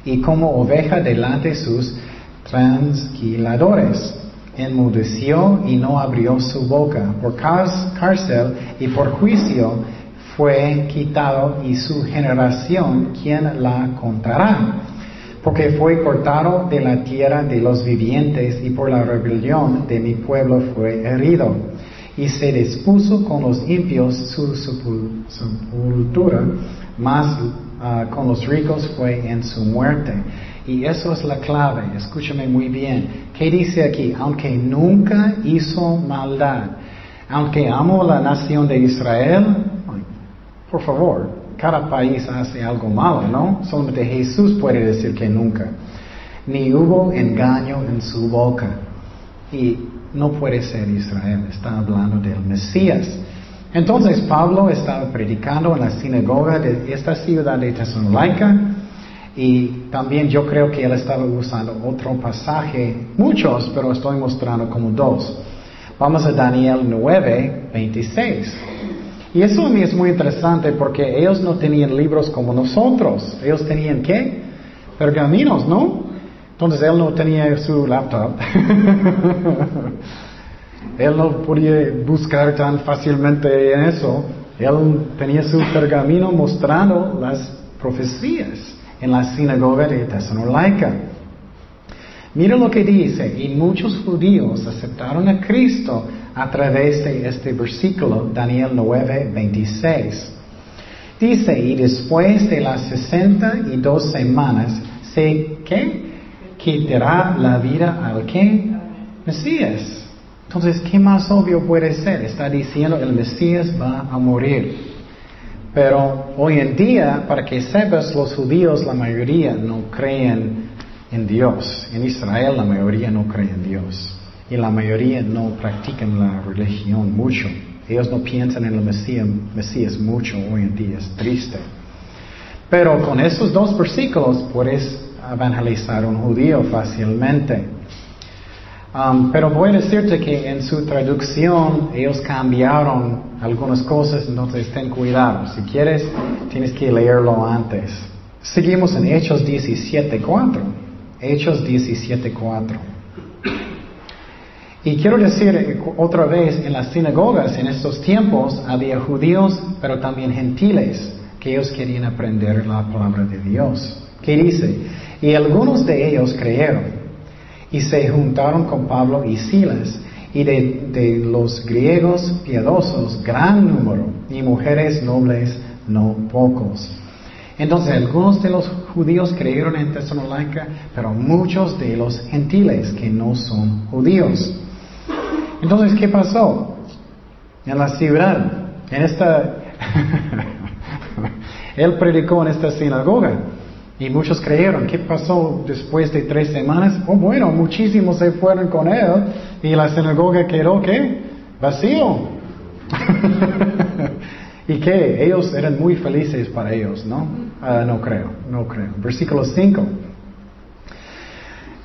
y 0.06 0.20
como 0.20 0.50
oveja 0.50 1.00
delante 1.00 1.50
de 1.50 1.56
sus 1.56 1.96
transquiladores. 2.50 4.14
Enmudeció 4.58 5.62
y 5.66 5.78
no 5.78 5.98
abrió 5.98 6.40
su 6.40 6.68
boca. 6.68 7.06
Por 7.22 7.36
cárcel 7.36 8.54
y 8.80 8.88
por 8.90 9.12
juicio 9.14 9.80
fue 10.36 10.88
quitado 10.92 11.64
y 11.64 11.76
su 11.76 12.04
generación, 12.04 13.14
¿quién 13.22 13.64
la 13.64 13.90
contará? 14.00 14.82
Porque 15.44 15.72
fue 15.72 16.02
cortado 16.02 16.68
de 16.70 16.80
la 16.80 17.04
tierra 17.04 17.44
de 17.44 17.60
los 17.60 17.84
vivientes 17.84 18.64
y 18.64 18.70
por 18.70 18.90
la 18.90 19.04
rebelión 19.04 19.86
de 19.88 20.00
mi 20.00 20.14
pueblo 20.16 20.62
fue 20.74 21.04
herido. 21.04 21.54
Y 22.16 22.30
se 22.30 22.52
dispuso 22.54 23.26
con 23.26 23.42
los 23.42 23.68
impios 23.68 24.16
su 24.30 24.56
sepultura, 24.56 26.44
más 26.98 27.40
ah, 27.82 28.06
con 28.10 28.28
los 28.28 28.46
ricos 28.48 28.88
fue 28.96 29.30
en 29.30 29.44
su 29.44 29.66
muerte. 29.66 30.14
Y 30.66 30.86
eso 30.86 31.12
es 31.12 31.24
la 31.26 31.40
clave, 31.40 31.98
escúchame 31.98 32.48
muy 32.48 32.70
bien. 32.70 33.26
¿Qué 33.38 33.52
dice 33.52 33.84
aquí? 33.84 34.14
Aunque 34.18 34.56
nunca 34.56 35.36
hizo 35.44 35.98
maldad, 35.98 36.78
aunque 37.28 37.68
amo 37.68 38.04
la 38.04 38.22
nación 38.22 38.66
de 38.68 38.78
Israel, 38.78 39.46
por 40.72 40.82
favor, 40.84 41.43
cada 41.64 41.90
país 41.90 42.28
hace 42.28 42.62
algo 42.62 42.90
malo, 42.90 43.26
¿no? 43.26 43.62
Solamente 43.64 44.04
Jesús 44.04 44.60
puede 44.60 44.84
decir 44.84 45.16
que 45.16 45.30
nunca. 45.30 45.66
Ni 46.46 46.74
hubo 46.74 47.14
engaño 47.14 47.78
en 47.90 48.02
su 48.02 48.28
boca. 48.28 48.68
Y 49.50 49.78
no 50.14 50.34
puede 50.34 50.62
ser 50.62 50.90
Israel, 50.90 51.46
está 51.50 51.80
hablando 51.80 52.18
del 52.18 52.42
Mesías. 52.42 53.08
Entonces 53.74 54.20
Pablo 54.28 54.70
estaba 54.70 55.10
predicando 55.10 55.74
en 55.74 55.80
la 55.80 55.92
sinagoga 55.92 56.60
de 56.60 56.94
esta 56.94 57.16
ciudad 57.16 57.58
de 57.58 57.72
Tesalónica 57.72 58.54
y 59.34 59.68
también 59.90 60.28
yo 60.28 60.46
creo 60.46 60.70
que 60.70 60.84
él 60.84 60.92
estaba 60.92 61.24
usando 61.24 61.80
otro 61.88 62.12
pasaje, 62.16 63.08
muchos, 63.18 63.72
pero 63.74 63.94
estoy 63.94 64.18
mostrando 64.18 64.70
como 64.70 64.92
dos. 64.92 65.34
Vamos 65.98 66.26
a 66.26 66.34
Daniel 66.34 66.82
9, 66.86 67.70
26. 67.74 68.54
Y 69.34 69.42
eso 69.42 69.66
a 69.66 69.70
mí 69.70 69.82
es 69.82 69.94
muy 69.94 70.12
interesante 70.12 70.72
porque 70.74 71.18
ellos 71.18 71.42
no 71.42 71.56
tenían 71.56 71.98
libros 71.98 72.30
como 72.30 72.54
nosotros. 72.54 73.36
Ellos 73.44 73.66
tenían 73.68 74.04
qué? 74.04 74.44
Pergaminos, 74.98 75.68
¿no? 75.68 76.04
Entonces 76.52 76.84
él 76.84 76.98
no 77.00 77.14
tenía 77.14 77.58
su 77.58 77.88
laptop. 77.88 78.34
él 81.00 81.18
no 81.18 81.38
podía 81.42 81.92
buscar 82.06 82.56
tan 82.56 82.80
fácilmente 82.82 83.74
en 83.74 83.82
eso. 83.86 84.24
Él 84.60 85.08
tenía 85.18 85.42
su 85.42 85.60
pergamino 85.74 86.32
mostrando 86.32 87.18
las 87.20 87.40
profecías 87.82 88.76
en 89.02 89.12
la 89.12 89.36
sinagoga 89.36 89.88
de 89.88 90.06
Tesalónica. 90.06 90.94
Mira 92.36 92.56
lo 92.56 92.70
que 92.70 92.84
dice, 92.84 93.36
y 93.40 93.50
muchos 93.56 93.98
judíos 94.06 94.66
aceptaron 94.66 95.28
a 95.28 95.40
Cristo 95.40 96.06
a 96.36 96.50
través 96.50 97.04
de 97.04 97.28
este 97.28 97.54
versículo, 97.54 98.30
Daniel 98.34 98.72
9, 98.74 99.32
26. 99.34 100.32
Dice, 101.20 101.60
y 101.60 101.76
después 101.76 102.50
de 102.50 102.60
las 102.60 102.82
sesenta 102.90 103.54
y 103.72 103.78
dos 103.78 104.12
semanas, 104.12 104.82
se 105.14 105.58
que 105.64 106.14
quitará 106.58 107.36
la 107.38 107.58
vida 107.60 108.00
al 108.04 108.26
que 108.26 108.72
Mesías. 109.26 110.06
Entonces, 110.48 110.82
¿qué 110.82 111.00
más 111.00 111.30
obvio 111.32 111.66
puede 111.66 111.94
ser? 111.94 112.24
Está 112.24 112.50
diciendo 112.50 112.98
el 112.98 113.14
Mesías 113.14 113.74
va 113.80 114.08
a 114.12 114.18
morir. 114.18 114.94
Pero 115.74 116.34
hoy 116.38 116.60
en 116.60 116.76
día, 116.76 117.26
para 117.28 117.44
que 117.46 117.62
sepas, 117.62 118.14
los 118.14 118.36
judíos, 118.36 118.86
la 118.86 118.94
mayoría 118.94 119.54
no 119.54 119.90
creen 119.90 120.70
en 121.12 121.26
Dios. 121.26 121.88
En 121.94 122.04
Israel 122.04 122.58
la 122.58 122.64
mayoría 122.64 123.10
no 123.10 123.28
cree 123.28 123.50
en 123.50 123.64
Dios. 123.64 124.16
Y 124.50 124.58
la 124.58 124.70
mayoría 124.70 125.22
no 125.22 125.52
practican 125.62 126.20
la 126.20 126.42
religión 126.42 127.16
mucho. 127.16 127.48
Ellos 127.88 128.10
no 128.10 128.20
piensan 128.20 128.66
en 128.66 128.76
el 128.76 128.82
Mesías, 128.82 129.28
Mesías 129.56 129.98
mucho 129.98 130.38
hoy 130.38 130.62
en 130.62 130.76
día. 130.76 130.98
Es 130.98 131.10
triste. 131.16 131.58
Pero 132.70 133.02
con 133.08 133.20
esos 133.20 133.54
dos 133.54 133.78
versículos 133.78 134.46
puedes 134.54 135.00
evangelizar 135.32 136.04
a 136.04 136.08
un 136.08 136.18
judío 136.18 136.64
fácilmente. 136.64 137.66
Um, 138.94 139.32
pero 139.32 139.50
voy 139.50 139.70
a 139.70 139.74
decirte 139.74 140.20
que 140.20 140.48
en 140.48 140.62
su 140.62 140.86
traducción 140.86 141.90
ellos 141.96 142.22
cambiaron 142.22 143.24
algunas 143.42 143.82
cosas, 143.82 144.26
entonces 144.28 144.72
ten 144.72 144.90
cuidado. 144.90 145.48
Si 145.56 145.62
quieres, 145.64 146.08
tienes 146.52 146.74
que 146.74 146.92
leerlo 146.92 147.44
antes. 147.46 147.92
Seguimos 148.44 148.94
en 148.96 149.08
Hechos 149.08 149.44
17.4. 149.44 150.60
Hechos 151.20 151.64
17.4. 151.64 152.78
Y 154.86 154.98
quiero 154.98 155.18
decir 155.18 155.82
otra 155.98 156.26
vez, 156.26 156.58
en 156.66 156.74
las 156.74 156.92
sinagogas 156.92 157.58
en 157.58 157.68
estos 157.68 158.02
tiempos 158.02 158.62
había 158.68 159.00
judíos, 159.00 159.58
pero 159.80 160.00
también 160.00 160.34
gentiles, 160.34 161.14
que 161.40 161.52
ellos 161.52 161.72
querían 161.72 162.04
aprender 162.04 162.66
la 162.68 162.84
palabra 162.92 163.24
de 163.24 163.38
Dios. 163.38 164.04
¿Qué 164.22 164.36
dice? 164.36 164.78
Y 165.22 165.34
algunos 165.36 165.86
de 165.86 166.10
ellos 166.10 166.34
creyeron 166.38 167.04
y 167.72 167.82
se 167.82 168.08
juntaron 168.10 168.66
con 168.66 168.88
Pablo 168.88 169.24
y 169.24 169.38
Silas, 169.38 170.00
y 170.34 170.44
de, 170.44 171.22
los 171.24 171.66
griegos 171.66 172.42
piadosos 172.44 173.22
gran 173.24 173.68
número, 173.68 174.08
y 174.30 174.42
mujeres 174.42 175.02
nobles 175.02 175.58
no 175.88 176.16
pocos. 176.32 176.90
Entonces 177.58 177.94
algunos 177.94 178.42
de 178.42 178.50
los 178.50 178.68
judíos 178.94 179.34
creyeron 179.38 179.76
en 179.76 179.94
Tesalónica, 179.94 180.68
pero 180.94 181.14
muchos 181.14 181.80
de 181.80 181.96
los 181.96 182.20
gentiles 182.28 182.92
que 182.94 183.10
no 183.10 183.36
son 183.36 183.86
judíos. 183.88 184.54
Entonces, 185.64 185.98
¿qué 185.98 186.10
pasó? 186.10 186.76
En 187.66 187.78
la 187.78 187.88
ciudad, 187.88 188.52
en 188.92 189.04
esta... 189.04 189.56
Él 191.78 191.94
predicó 191.94 192.42
en 192.42 192.50
esta 192.50 192.70
sinagoga. 192.72 193.32
Y 193.98 194.10
muchos 194.10 194.42
creyeron. 194.42 194.86
¿Qué 194.88 195.00
pasó 195.00 195.64
después 195.66 196.12
de 196.12 196.24
tres 196.24 196.50
semanas? 196.50 197.02
Oh, 197.08 197.16
bueno, 197.16 197.50
muchísimos 197.50 198.20
se 198.20 198.34
fueron 198.34 198.68
con 198.68 198.90
él 198.90 199.24
y 199.62 199.74
la 199.76 199.88
sinagoga 199.90 200.46
quedó, 200.46 200.82
¿qué? 200.82 201.22
Vacío. 201.62 202.28
¿Y 204.68 204.80
qué? 204.80 205.24
Ellos 205.24 205.54
eran 205.54 205.80
muy 205.80 205.96
felices 205.96 206.50
para 206.50 206.74
ellos, 206.74 207.06
¿no? 207.06 207.26
Ah, 207.62 207.84
no 207.88 208.02
creo, 208.02 208.32
no 208.50 208.68
creo. 208.68 208.90
Versículo 208.98 209.46
5. 209.46 209.86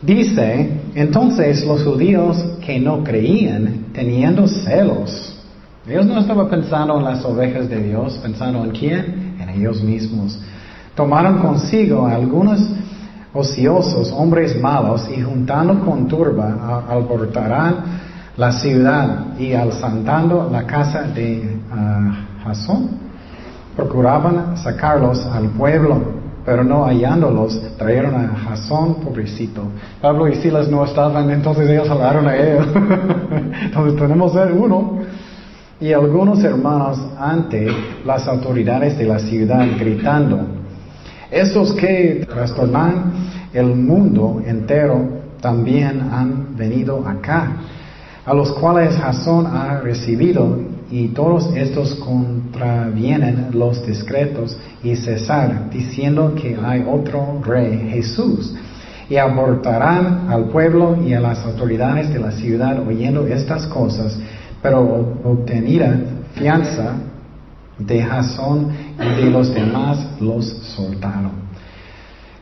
Dice, 0.03 0.71
entonces 1.01 1.65
los 1.65 1.85
judíos 1.85 2.43
que 2.65 2.81
no 2.81 3.05
creían, 3.05 3.87
teniendo 3.93 4.47
celos, 4.49 5.35
ellos 5.87 6.07
no 6.07 6.21
estaban 6.21 6.49
pensando 6.49 6.99
en 6.99 7.05
las 7.05 7.25
ovejas 7.25 7.69
de 7.69 7.83
Dios, 7.83 8.19
pensando 8.23 8.63
en 8.65 8.71
quién, 8.71 9.37
en 9.41 9.49
ellos 9.49 9.83
mismos. 9.83 10.39
Tomaron 10.95 11.39
consigo 11.39 12.07
algunos 12.07 12.61
ociosos, 13.33 14.13
hombres 14.13 14.61
malos, 14.61 15.09
y 15.17 15.23
juntando 15.23 15.81
con 15.85 16.09
turba, 16.09 16.85
alborotarán 16.89 17.77
la 18.37 18.53
ciudad 18.53 19.39
y 19.39 19.53
alzando 19.53 20.49
la 20.51 20.65
casa 20.65 21.03
de 21.03 21.59
uh, 21.73 22.45
Jasón, 22.45 22.91
procuraban 23.75 24.57
sacarlos 24.57 25.25
al 25.27 25.49
pueblo, 25.51 26.28
pero 26.49 26.65
no 26.65 26.87
hallándolos, 26.87 27.61
trajeron 27.77 28.15
a 28.15 28.29
Jasón, 28.29 28.95
pobrecito. 29.05 29.65
Pablo 30.01 30.29
y 30.29 30.37
Silas 30.37 30.67
no 30.71 30.83
estaban, 30.83 31.29
entonces 31.29 31.69
ellos 31.69 31.91
hablaron 31.91 32.27
a 32.27 32.35
él. 32.35 32.65
entonces 33.65 34.01
tenemos 34.01 34.33
uno. 34.57 34.99
Y 35.79 35.93
algunos 35.93 36.43
hermanos 36.43 36.99
ante 37.19 37.69
las 38.03 38.27
autoridades 38.27 38.97
de 38.97 39.05
la 39.05 39.19
ciudad 39.19 39.67
gritando, 39.79 40.41
esos 41.31 41.75
que 41.75 42.27
trastornan 42.27 43.13
el 43.53 43.67
mundo 43.67 44.41
entero 44.43 45.07
también 45.43 46.01
han 46.01 46.57
venido 46.57 47.07
acá, 47.07 47.59
a 48.25 48.33
los 48.33 48.53
cuales 48.53 48.97
Jasón 48.97 49.47
ha 49.49 49.81
recibido, 49.81 50.59
y 50.91 51.09
todos 51.09 51.55
estos 51.55 51.95
contravienen 51.97 53.49
los 53.53 53.85
discretos 53.87 54.57
y 54.83 54.97
cesar, 54.97 55.69
diciendo 55.71 56.35
que 56.35 56.57
hay 56.63 56.85
otro 56.89 57.41
rey, 57.45 57.91
Jesús. 57.91 58.55
Y 59.11 59.17
abortarán 59.17 60.27
al 60.29 60.45
pueblo 60.47 60.99
y 61.03 61.15
a 61.15 61.21
las 61.21 61.45
autoridades 61.45 62.13
de 62.13 62.19
la 62.19 62.31
ciudad 62.33 62.87
oyendo 62.87 63.27
estas 63.27 63.67
cosas, 63.67 64.19
pero 64.63 64.81
obtenida 65.25 65.99
fianza 66.35 66.95
de 67.79 68.03
Jasón 68.03 68.69
y 68.99 69.25
de 69.25 69.31
los 69.31 69.53
demás 69.55 69.99
los 70.21 70.47
soltaron. 70.47 71.49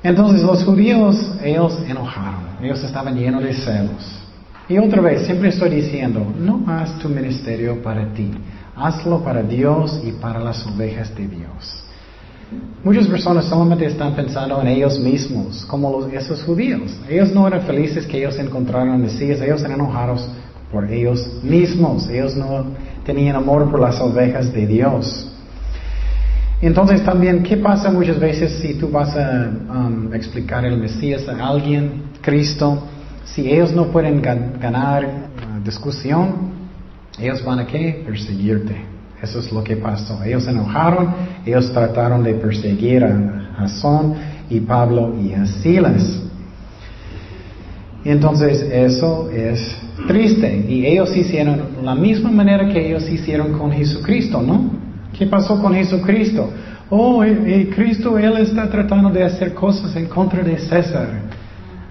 Entonces 0.02 0.42
los 0.42 0.64
judíos, 0.64 1.32
ellos 1.42 1.78
enojaron, 1.86 2.42
ellos 2.62 2.82
estaban 2.82 3.16
llenos 3.16 3.42
de 3.42 3.54
celos. 3.54 4.25
Y 4.68 4.78
otra 4.78 5.00
vez, 5.00 5.26
siempre 5.26 5.50
estoy 5.50 5.70
diciendo, 5.70 6.26
no 6.38 6.64
haz 6.66 6.98
tu 6.98 7.08
ministerio 7.08 7.82
para 7.82 8.12
ti, 8.12 8.32
hazlo 8.74 9.22
para 9.22 9.42
Dios 9.42 10.00
y 10.04 10.12
para 10.12 10.40
las 10.40 10.66
ovejas 10.66 11.14
de 11.14 11.28
Dios. 11.28 11.84
Muchas 12.82 13.06
personas 13.06 13.46
solamente 13.46 13.86
están 13.86 14.14
pensando 14.14 14.60
en 14.60 14.68
ellos 14.68 14.98
mismos, 14.98 15.64
como 15.66 15.90
los, 15.90 16.12
esos 16.12 16.42
judíos. 16.42 16.96
Ellos 17.08 17.32
no 17.32 17.46
eran 17.46 17.62
felices 17.62 18.06
que 18.06 18.18
ellos 18.18 18.38
encontraron 18.38 19.00
Mesías, 19.00 19.40
ellos 19.40 19.60
eran 19.60 19.72
enojados 19.72 20.28
por 20.70 20.90
ellos 20.90 21.42
mismos. 21.42 22.08
Ellos 22.08 22.36
no 22.36 22.66
tenían 23.04 23.36
amor 23.36 23.70
por 23.70 23.80
las 23.80 24.00
ovejas 24.00 24.52
de 24.52 24.66
Dios. 24.66 25.32
Entonces 26.60 27.04
también, 27.04 27.42
¿qué 27.42 27.56
pasa 27.56 27.90
muchas 27.90 28.18
veces 28.18 28.52
si 28.60 28.74
tú 28.74 28.88
vas 28.88 29.14
a 29.16 29.50
um, 29.68 30.14
explicar 30.14 30.64
el 30.64 30.78
Mesías 30.78 31.28
a 31.28 31.46
alguien, 31.46 32.04
Cristo? 32.20 32.82
Si 33.26 33.48
ellos 33.50 33.72
no 33.72 33.86
pueden 33.86 34.22
ganar 34.22 35.04
uh, 35.04 35.64
discusión, 35.64 36.56
ellos 37.18 37.44
van 37.44 37.60
a 37.60 37.66
qué? 37.66 38.02
Perseguirte. 38.04 38.76
Eso 39.22 39.40
es 39.40 39.50
lo 39.50 39.64
que 39.64 39.76
pasó. 39.76 40.22
Ellos 40.22 40.44
se 40.44 40.50
enojaron, 40.50 41.14
ellos 41.44 41.72
trataron 41.72 42.22
de 42.22 42.34
perseguir 42.34 43.04
a 43.04 43.54
Jasón 43.58 44.14
y 44.50 44.60
Pablo 44.60 45.14
y 45.20 45.32
a 45.32 45.46
Silas. 45.46 46.22
Entonces 48.04 48.62
eso 48.62 49.30
es 49.30 49.76
triste. 50.06 50.64
Y 50.68 50.86
ellos 50.86 51.16
hicieron 51.16 51.60
la 51.82 51.94
misma 51.94 52.30
manera 52.30 52.68
que 52.68 52.86
ellos 52.86 53.08
hicieron 53.08 53.58
con 53.58 53.72
Jesucristo, 53.72 54.42
¿no? 54.42 54.70
¿Qué 55.16 55.26
pasó 55.26 55.60
con 55.60 55.74
Jesucristo? 55.74 56.50
Oh, 56.88 57.24
eh, 57.24 57.36
eh, 57.46 57.70
Cristo, 57.74 58.16
Él 58.16 58.36
está 58.36 58.70
tratando 58.70 59.10
de 59.10 59.24
hacer 59.24 59.54
cosas 59.54 59.96
en 59.96 60.06
contra 60.06 60.42
de 60.42 60.58
César. 60.58 61.08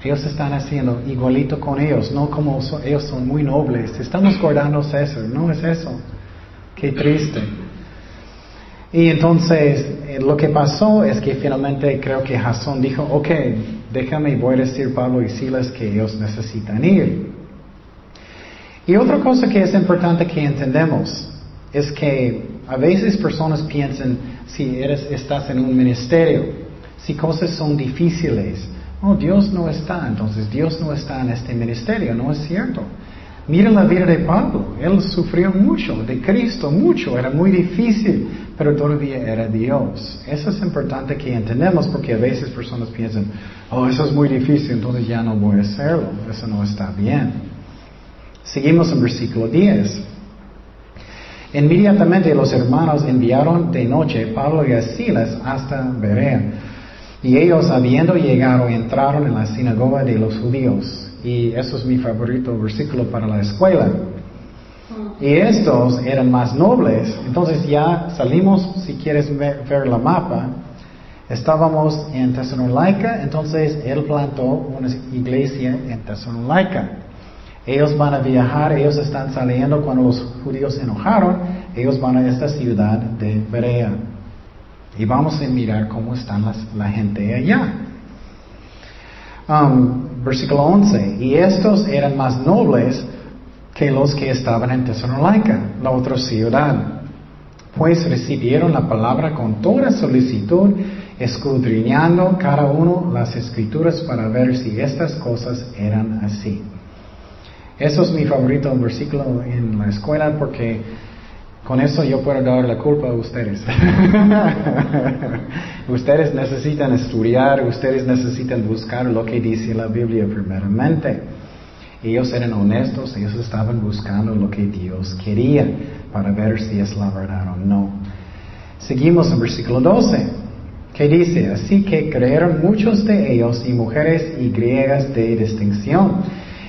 Ellos 0.05 0.24
están 0.24 0.53
haciendo 0.53 1.01
igualito 1.07 1.59
con 1.59 1.81
ellos, 1.81 2.12
no 2.12 2.29
como 2.29 2.59
ellos 2.83 3.05
son 3.05 3.27
muy 3.27 3.41
nobles. 3.41 4.00
Estamos 4.00 4.39
guardando 4.39 4.83
César, 4.83 5.24
no 5.24 5.51
es 5.51 5.63
eso. 5.63 6.00
Qué 6.75 6.91
triste. 6.91 7.39
Y 8.93 9.07
entonces 9.09 9.83
eh, 10.07 10.19
lo 10.21 10.38
que 10.38 10.50
pasó 10.50 11.03
es 11.03 11.19
que 11.19 11.33
finalmente 11.33 12.00
creo 12.00 12.21
que 12.21 12.38
Jasón 12.38 12.83
dijo, 12.83 13.01
ok, 13.01 13.29
déjame, 13.91 14.35
voy 14.35 14.53
a 14.53 14.57
decir 14.59 14.93
Pablo 14.93 15.24
y 15.24 15.29
Silas 15.29 15.69
que 15.71 15.91
ellos 15.91 16.13
necesitan 16.19 16.85
ir. 16.85 17.31
Y 18.85 18.95
otra 18.97 19.17
cosa 19.21 19.50
que 19.50 19.63
es 19.63 19.74
importante 19.74 20.27
que 20.27 20.45
entendemos 20.45 21.27
es 21.74 21.91
que 21.91 22.43
a 22.67 22.77
veces 22.77 23.17
personas 23.17 23.63
piensan, 23.63 24.19
si 24.45 24.83
eres, 24.83 25.07
estás 25.09 25.50
en 25.50 25.57
un 25.57 25.75
ministerio, 25.75 26.45
si 27.00 27.15
cosas 27.15 27.50
son 27.50 27.75
difíciles, 27.75 28.69
oh, 29.05 29.15
Dios 29.15 29.51
no 29.51 29.69
está, 29.69 30.07
entonces 30.07 30.50
Dios 30.50 30.79
no 30.81 30.91
está 30.91 31.21
en 31.21 31.29
este 31.29 31.53
ministerio, 31.53 32.13
no 32.15 32.31
es 32.31 32.39
cierto. 32.39 32.81
Mira 33.47 33.69
la 33.69 33.83
vida 33.83 34.07
de 34.07 34.19
Pablo, 34.19 34.75
él 34.81 35.00
sufrió 35.01 35.51
mucho, 35.51 36.03
de 36.03 36.19
Cristo 36.19 36.71
mucho, 36.71 37.17
era 37.17 37.29
muy 37.29 37.51
difícil, 37.51 38.27
pero 38.57 38.75
todavía 38.75 39.17
era 39.17 39.47
Dios. 39.47 40.19
Eso 40.25 40.50
es 40.50 40.59
importante 40.63 41.15
que 41.15 41.31
entendamos 41.31 41.88
porque 41.88 42.15
a 42.15 42.17
veces 42.17 42.50
personas 42.50 42.89
piensan, 42.89 43.25
oh, 43.69 43.88
eso 43.88 44.05
es 44.05 44.12
muy 44.12 44.29
difícil, 44.29 44.71
entonces 44.71 45.07
ya 45.07 45.21
no 45.21 45.35
voy 45.35 45.59
a 45.59 45.62
hacerlo, 45.62 46.07
eso 46.27 46.47
no 46.47 46.63
está 46.63 46.91
bien. 46.97 47.33
Seguimos 48.43 48.91
en 48.91 49.01
versículo 49.01 49.47
10. 49.47 50.03
Inmediatamente 51.53 52.33
los 52.33 52.51
hermanos 52.51 53.05
enviaron 53.07 53.71
de 53.71 53.85
noche 53.85 54.27
Pablo 54.27 54.67
y 54.67 54.74
a 54.74 54.81
Silas 54.81 55.38
hasta 55.45 55.83
Berea. 55.83 56.41
Y 57.24 57.38
ellos, 57.38 57.69
habiendo 57.69 58.15
llegado, 58.15 58.68
entraron 58.68 59.25
en 59.27 59.33
la 59.33 59.46
sinagoga 59.46 60.03
de 60.03 60.18
los 60.18 60.37
judíos. 60.37 61.09
Y 61.24 61.51
eso 61.53 61.77
es 61.77 61.85
mi 61.85 61.98
favorito 61.98 62.57
versículo 62.57 63.05
para 63.05 63.25
la 63.25 63.42
escuela. 63.42 63.87
Y 65.20 65.33
estos 65.33 66.00
eran 66.05 66.29
más 66.29 66.53
nobles. 66.53 67.18
Entonces 67.25 67.66
ya 67.68 68.09
salimos, 68.16 68.83
si 68.85 68.94
quieres 68.96 69.35
ver, 69.37 69.87
la 69.87 69.98
mapa, 69.98 70.48
estábamos 71.29 72.07
en 72.13 72.33
Tesalónica, 72.33 73.22
entonces 73.24 73.79
él 73.85 74.03
plantó 74.03 74.44
una 74.44 74.87
iglesia 75.13 75.72
en 75.72 76.00
Tesalónica. 76.01 76.90
Ellos 77.66 77.98
van 77.98 78.13
a 78.13 78.20
viajar, 78.20 78.74
ellos 78.74 78.98
están 78.98 79.33
saliendo 79.33 79.81
cuando 79.81 80.03
los 80.03 80.22
judíos 80.44 80.75
se 80.75 80.83
enojaron, 80.83 81.37
ellos 81.75 82.00
van 82.00 82.18
a 82.18 82.29
esta 82.29 82.48
ciudad 82.48 83.00
de 83.00 83.42
Berea. 83.51 83.92
Y 84.98 85.05
vamos 85.05 85.42
a 85.42 85.48
mirar 85.48 85.88
cómo 85.90 86.14
están 86.14 86.46
la 86.75 86.90
gente 86.90 87.36
allá. 87.36 87.74
Um, 89.48 90.24
versículo 90.24 90.64
11. 90.64 91.18
Y 91.20 91.36
estos 91.36 91.88
eran 91.88 92.16
más 92.16 92.38
nobles 92.46 93.03
que 93.74 93.92
los 93.92 94.16
que 94.16 94.31
estaban 94.31 94.72
en 94.72 94.86
Tesalónica, 94.86 95.60
la 95.84 95.92
otra 95.92 96.18
ciudad. 96.18 97.01
Pues 97.75 98.10
recibieron 98.10 98.72
la 98.72 98.88
palabra 98.88 99.34
con 99.36 99.62
toda 99.62 99.92
solicitud, 99.92 100.72
escudriñando 101.20 102.38
cada 102.40 102.66
uno 102.66 103.12
las 103.14 103.36
escrituras 103.36 104.00
para 104.01 104.29
ver 104.29 104.58
si 104.58 104.79
estas 104.79 105.14
cosas 105.16 105.66
eran 105.77 106.24
así. 106.24 106.62
Eso 107.77 108.03
es 108.03 108.12
mi 108.12 108.24
favorito 108.24 108.74
versículo 108.75 109.44
en 109.44 109.77
la 109.77 109.90
escuela 109.90 110.31
porque 110.40 110.81
con 111.66 111.82
eso 111.82 112.04
yo 112.04 112.22
puedo 112.22 112.42
dar 112.44 112.64
la 112.64 112.78
culpa 112.78 113.10
a 113.10 113.14
ustedes. 113.14 113.64
ustedes 115.88 116.34
necesitan 116.34 116.94
estudiar, 116.94 117.68
ustedes 117.68 118.06
necesitan 118.06 118.68
buscar 118.68 119.06
lo 119.06 119.25
que 119.25 119.42
dice 119.42 119.74
la 119.74 119.88
Biblia 119.88 120.25
primeramente. 120.25 121.22
Ellos 122.04 122.32
eran 122.34 122.54
honestos, 122.54 123.18
ellos 123.18 123.34
estaban 123.34 123.82
buscando 123.82 124.36
lo 124.36 124.51
que 124.51 124.68
Dios 124.68 125.18
quería 125.25 125.68
para 126.14 126.32
ver 126.32 126.62
si 126.62 126.80
es 126.80 126.96
la 126.96 127.10
verdad 127.10 127.54
o 127.54 127.58
no. 127.58 127.90
Seguimos 128.78 129.32
en 129.32 129.40
versículo 129.40 129.82
12, 129.82 130.28
que 130.94 131.08
dice, 131.08 131.48
así 131.48 131.84
que 131.84 132.12
creyeron 132.12 132.62
muchos 132.62 133.04
de 133.06 133.34
ellos 133.34 133.64
y 133.66 133.74
mujeres 133.74 134.34
y 134.40 134.51
griegas 134.51 135.12
de 135.16 135.36
distinción 135.36 136.22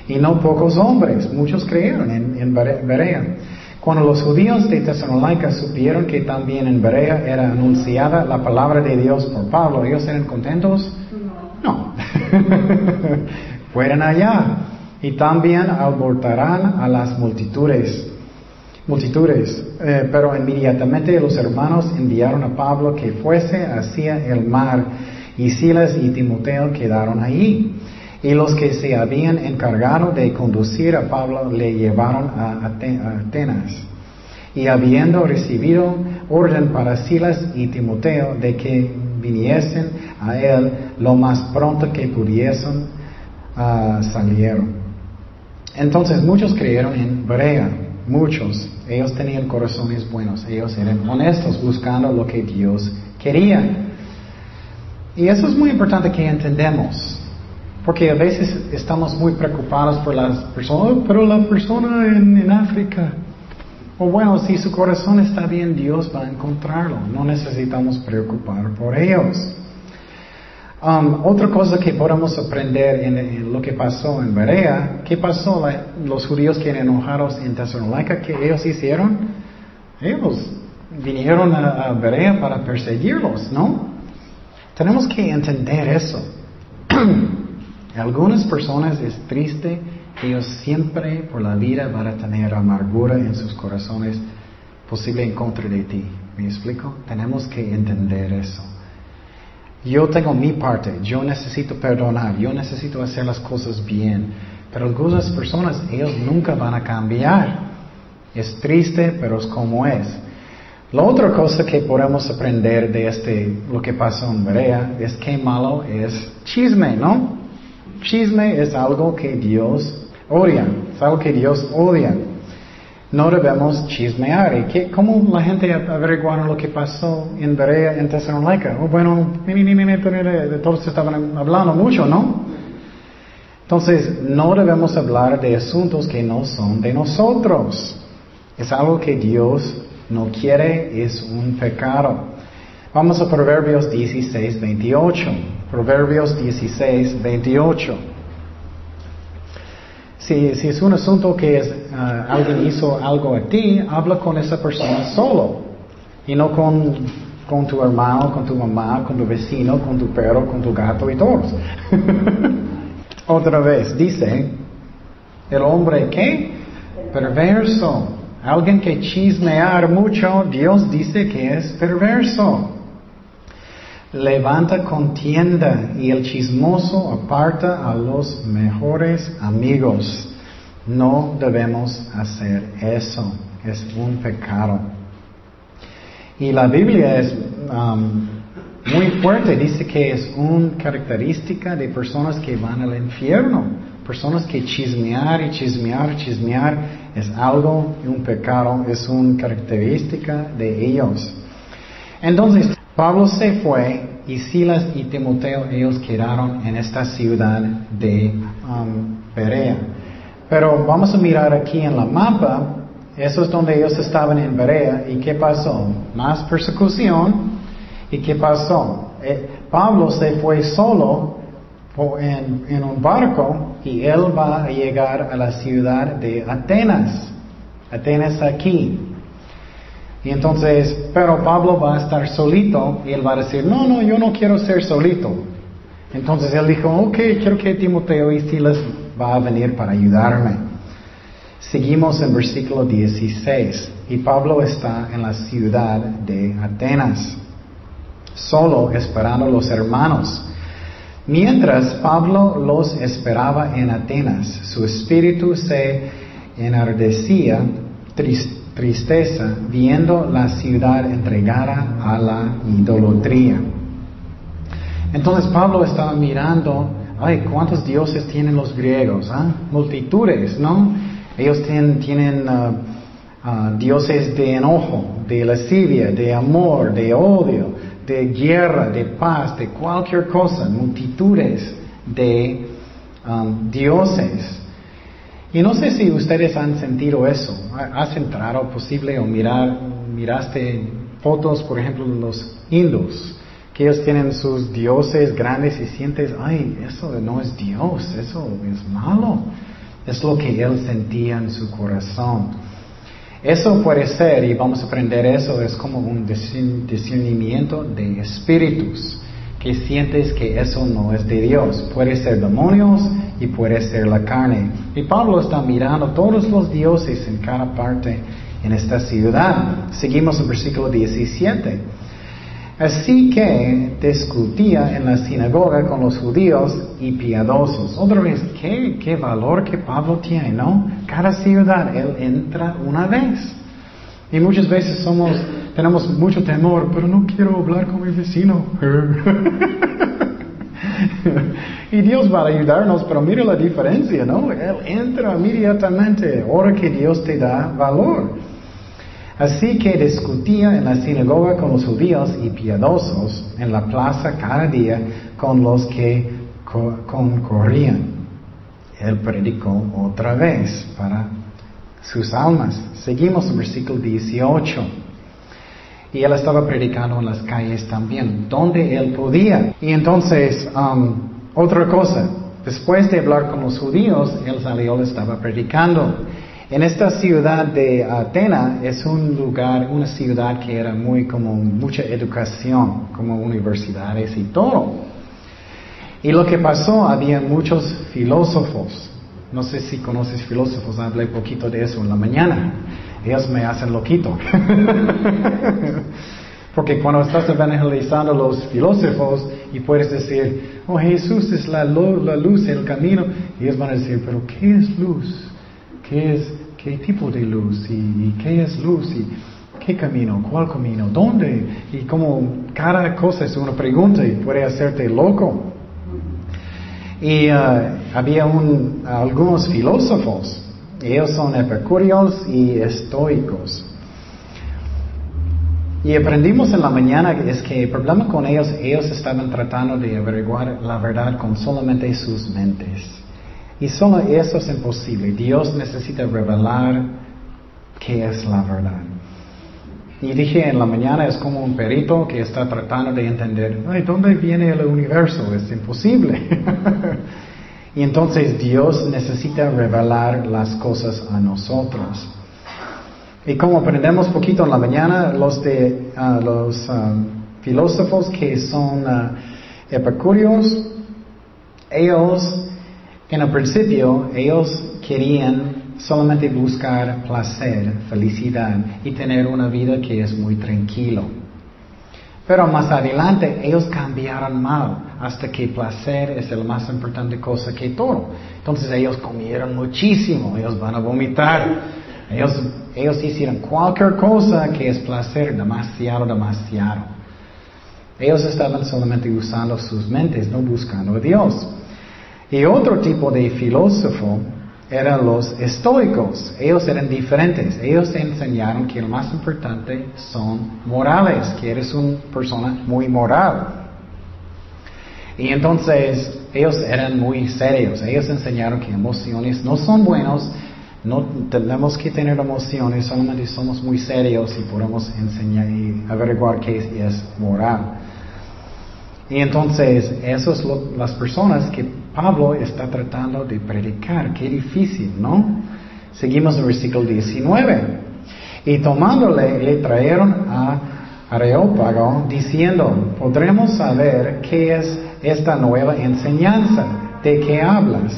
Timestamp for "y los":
28.27-28.57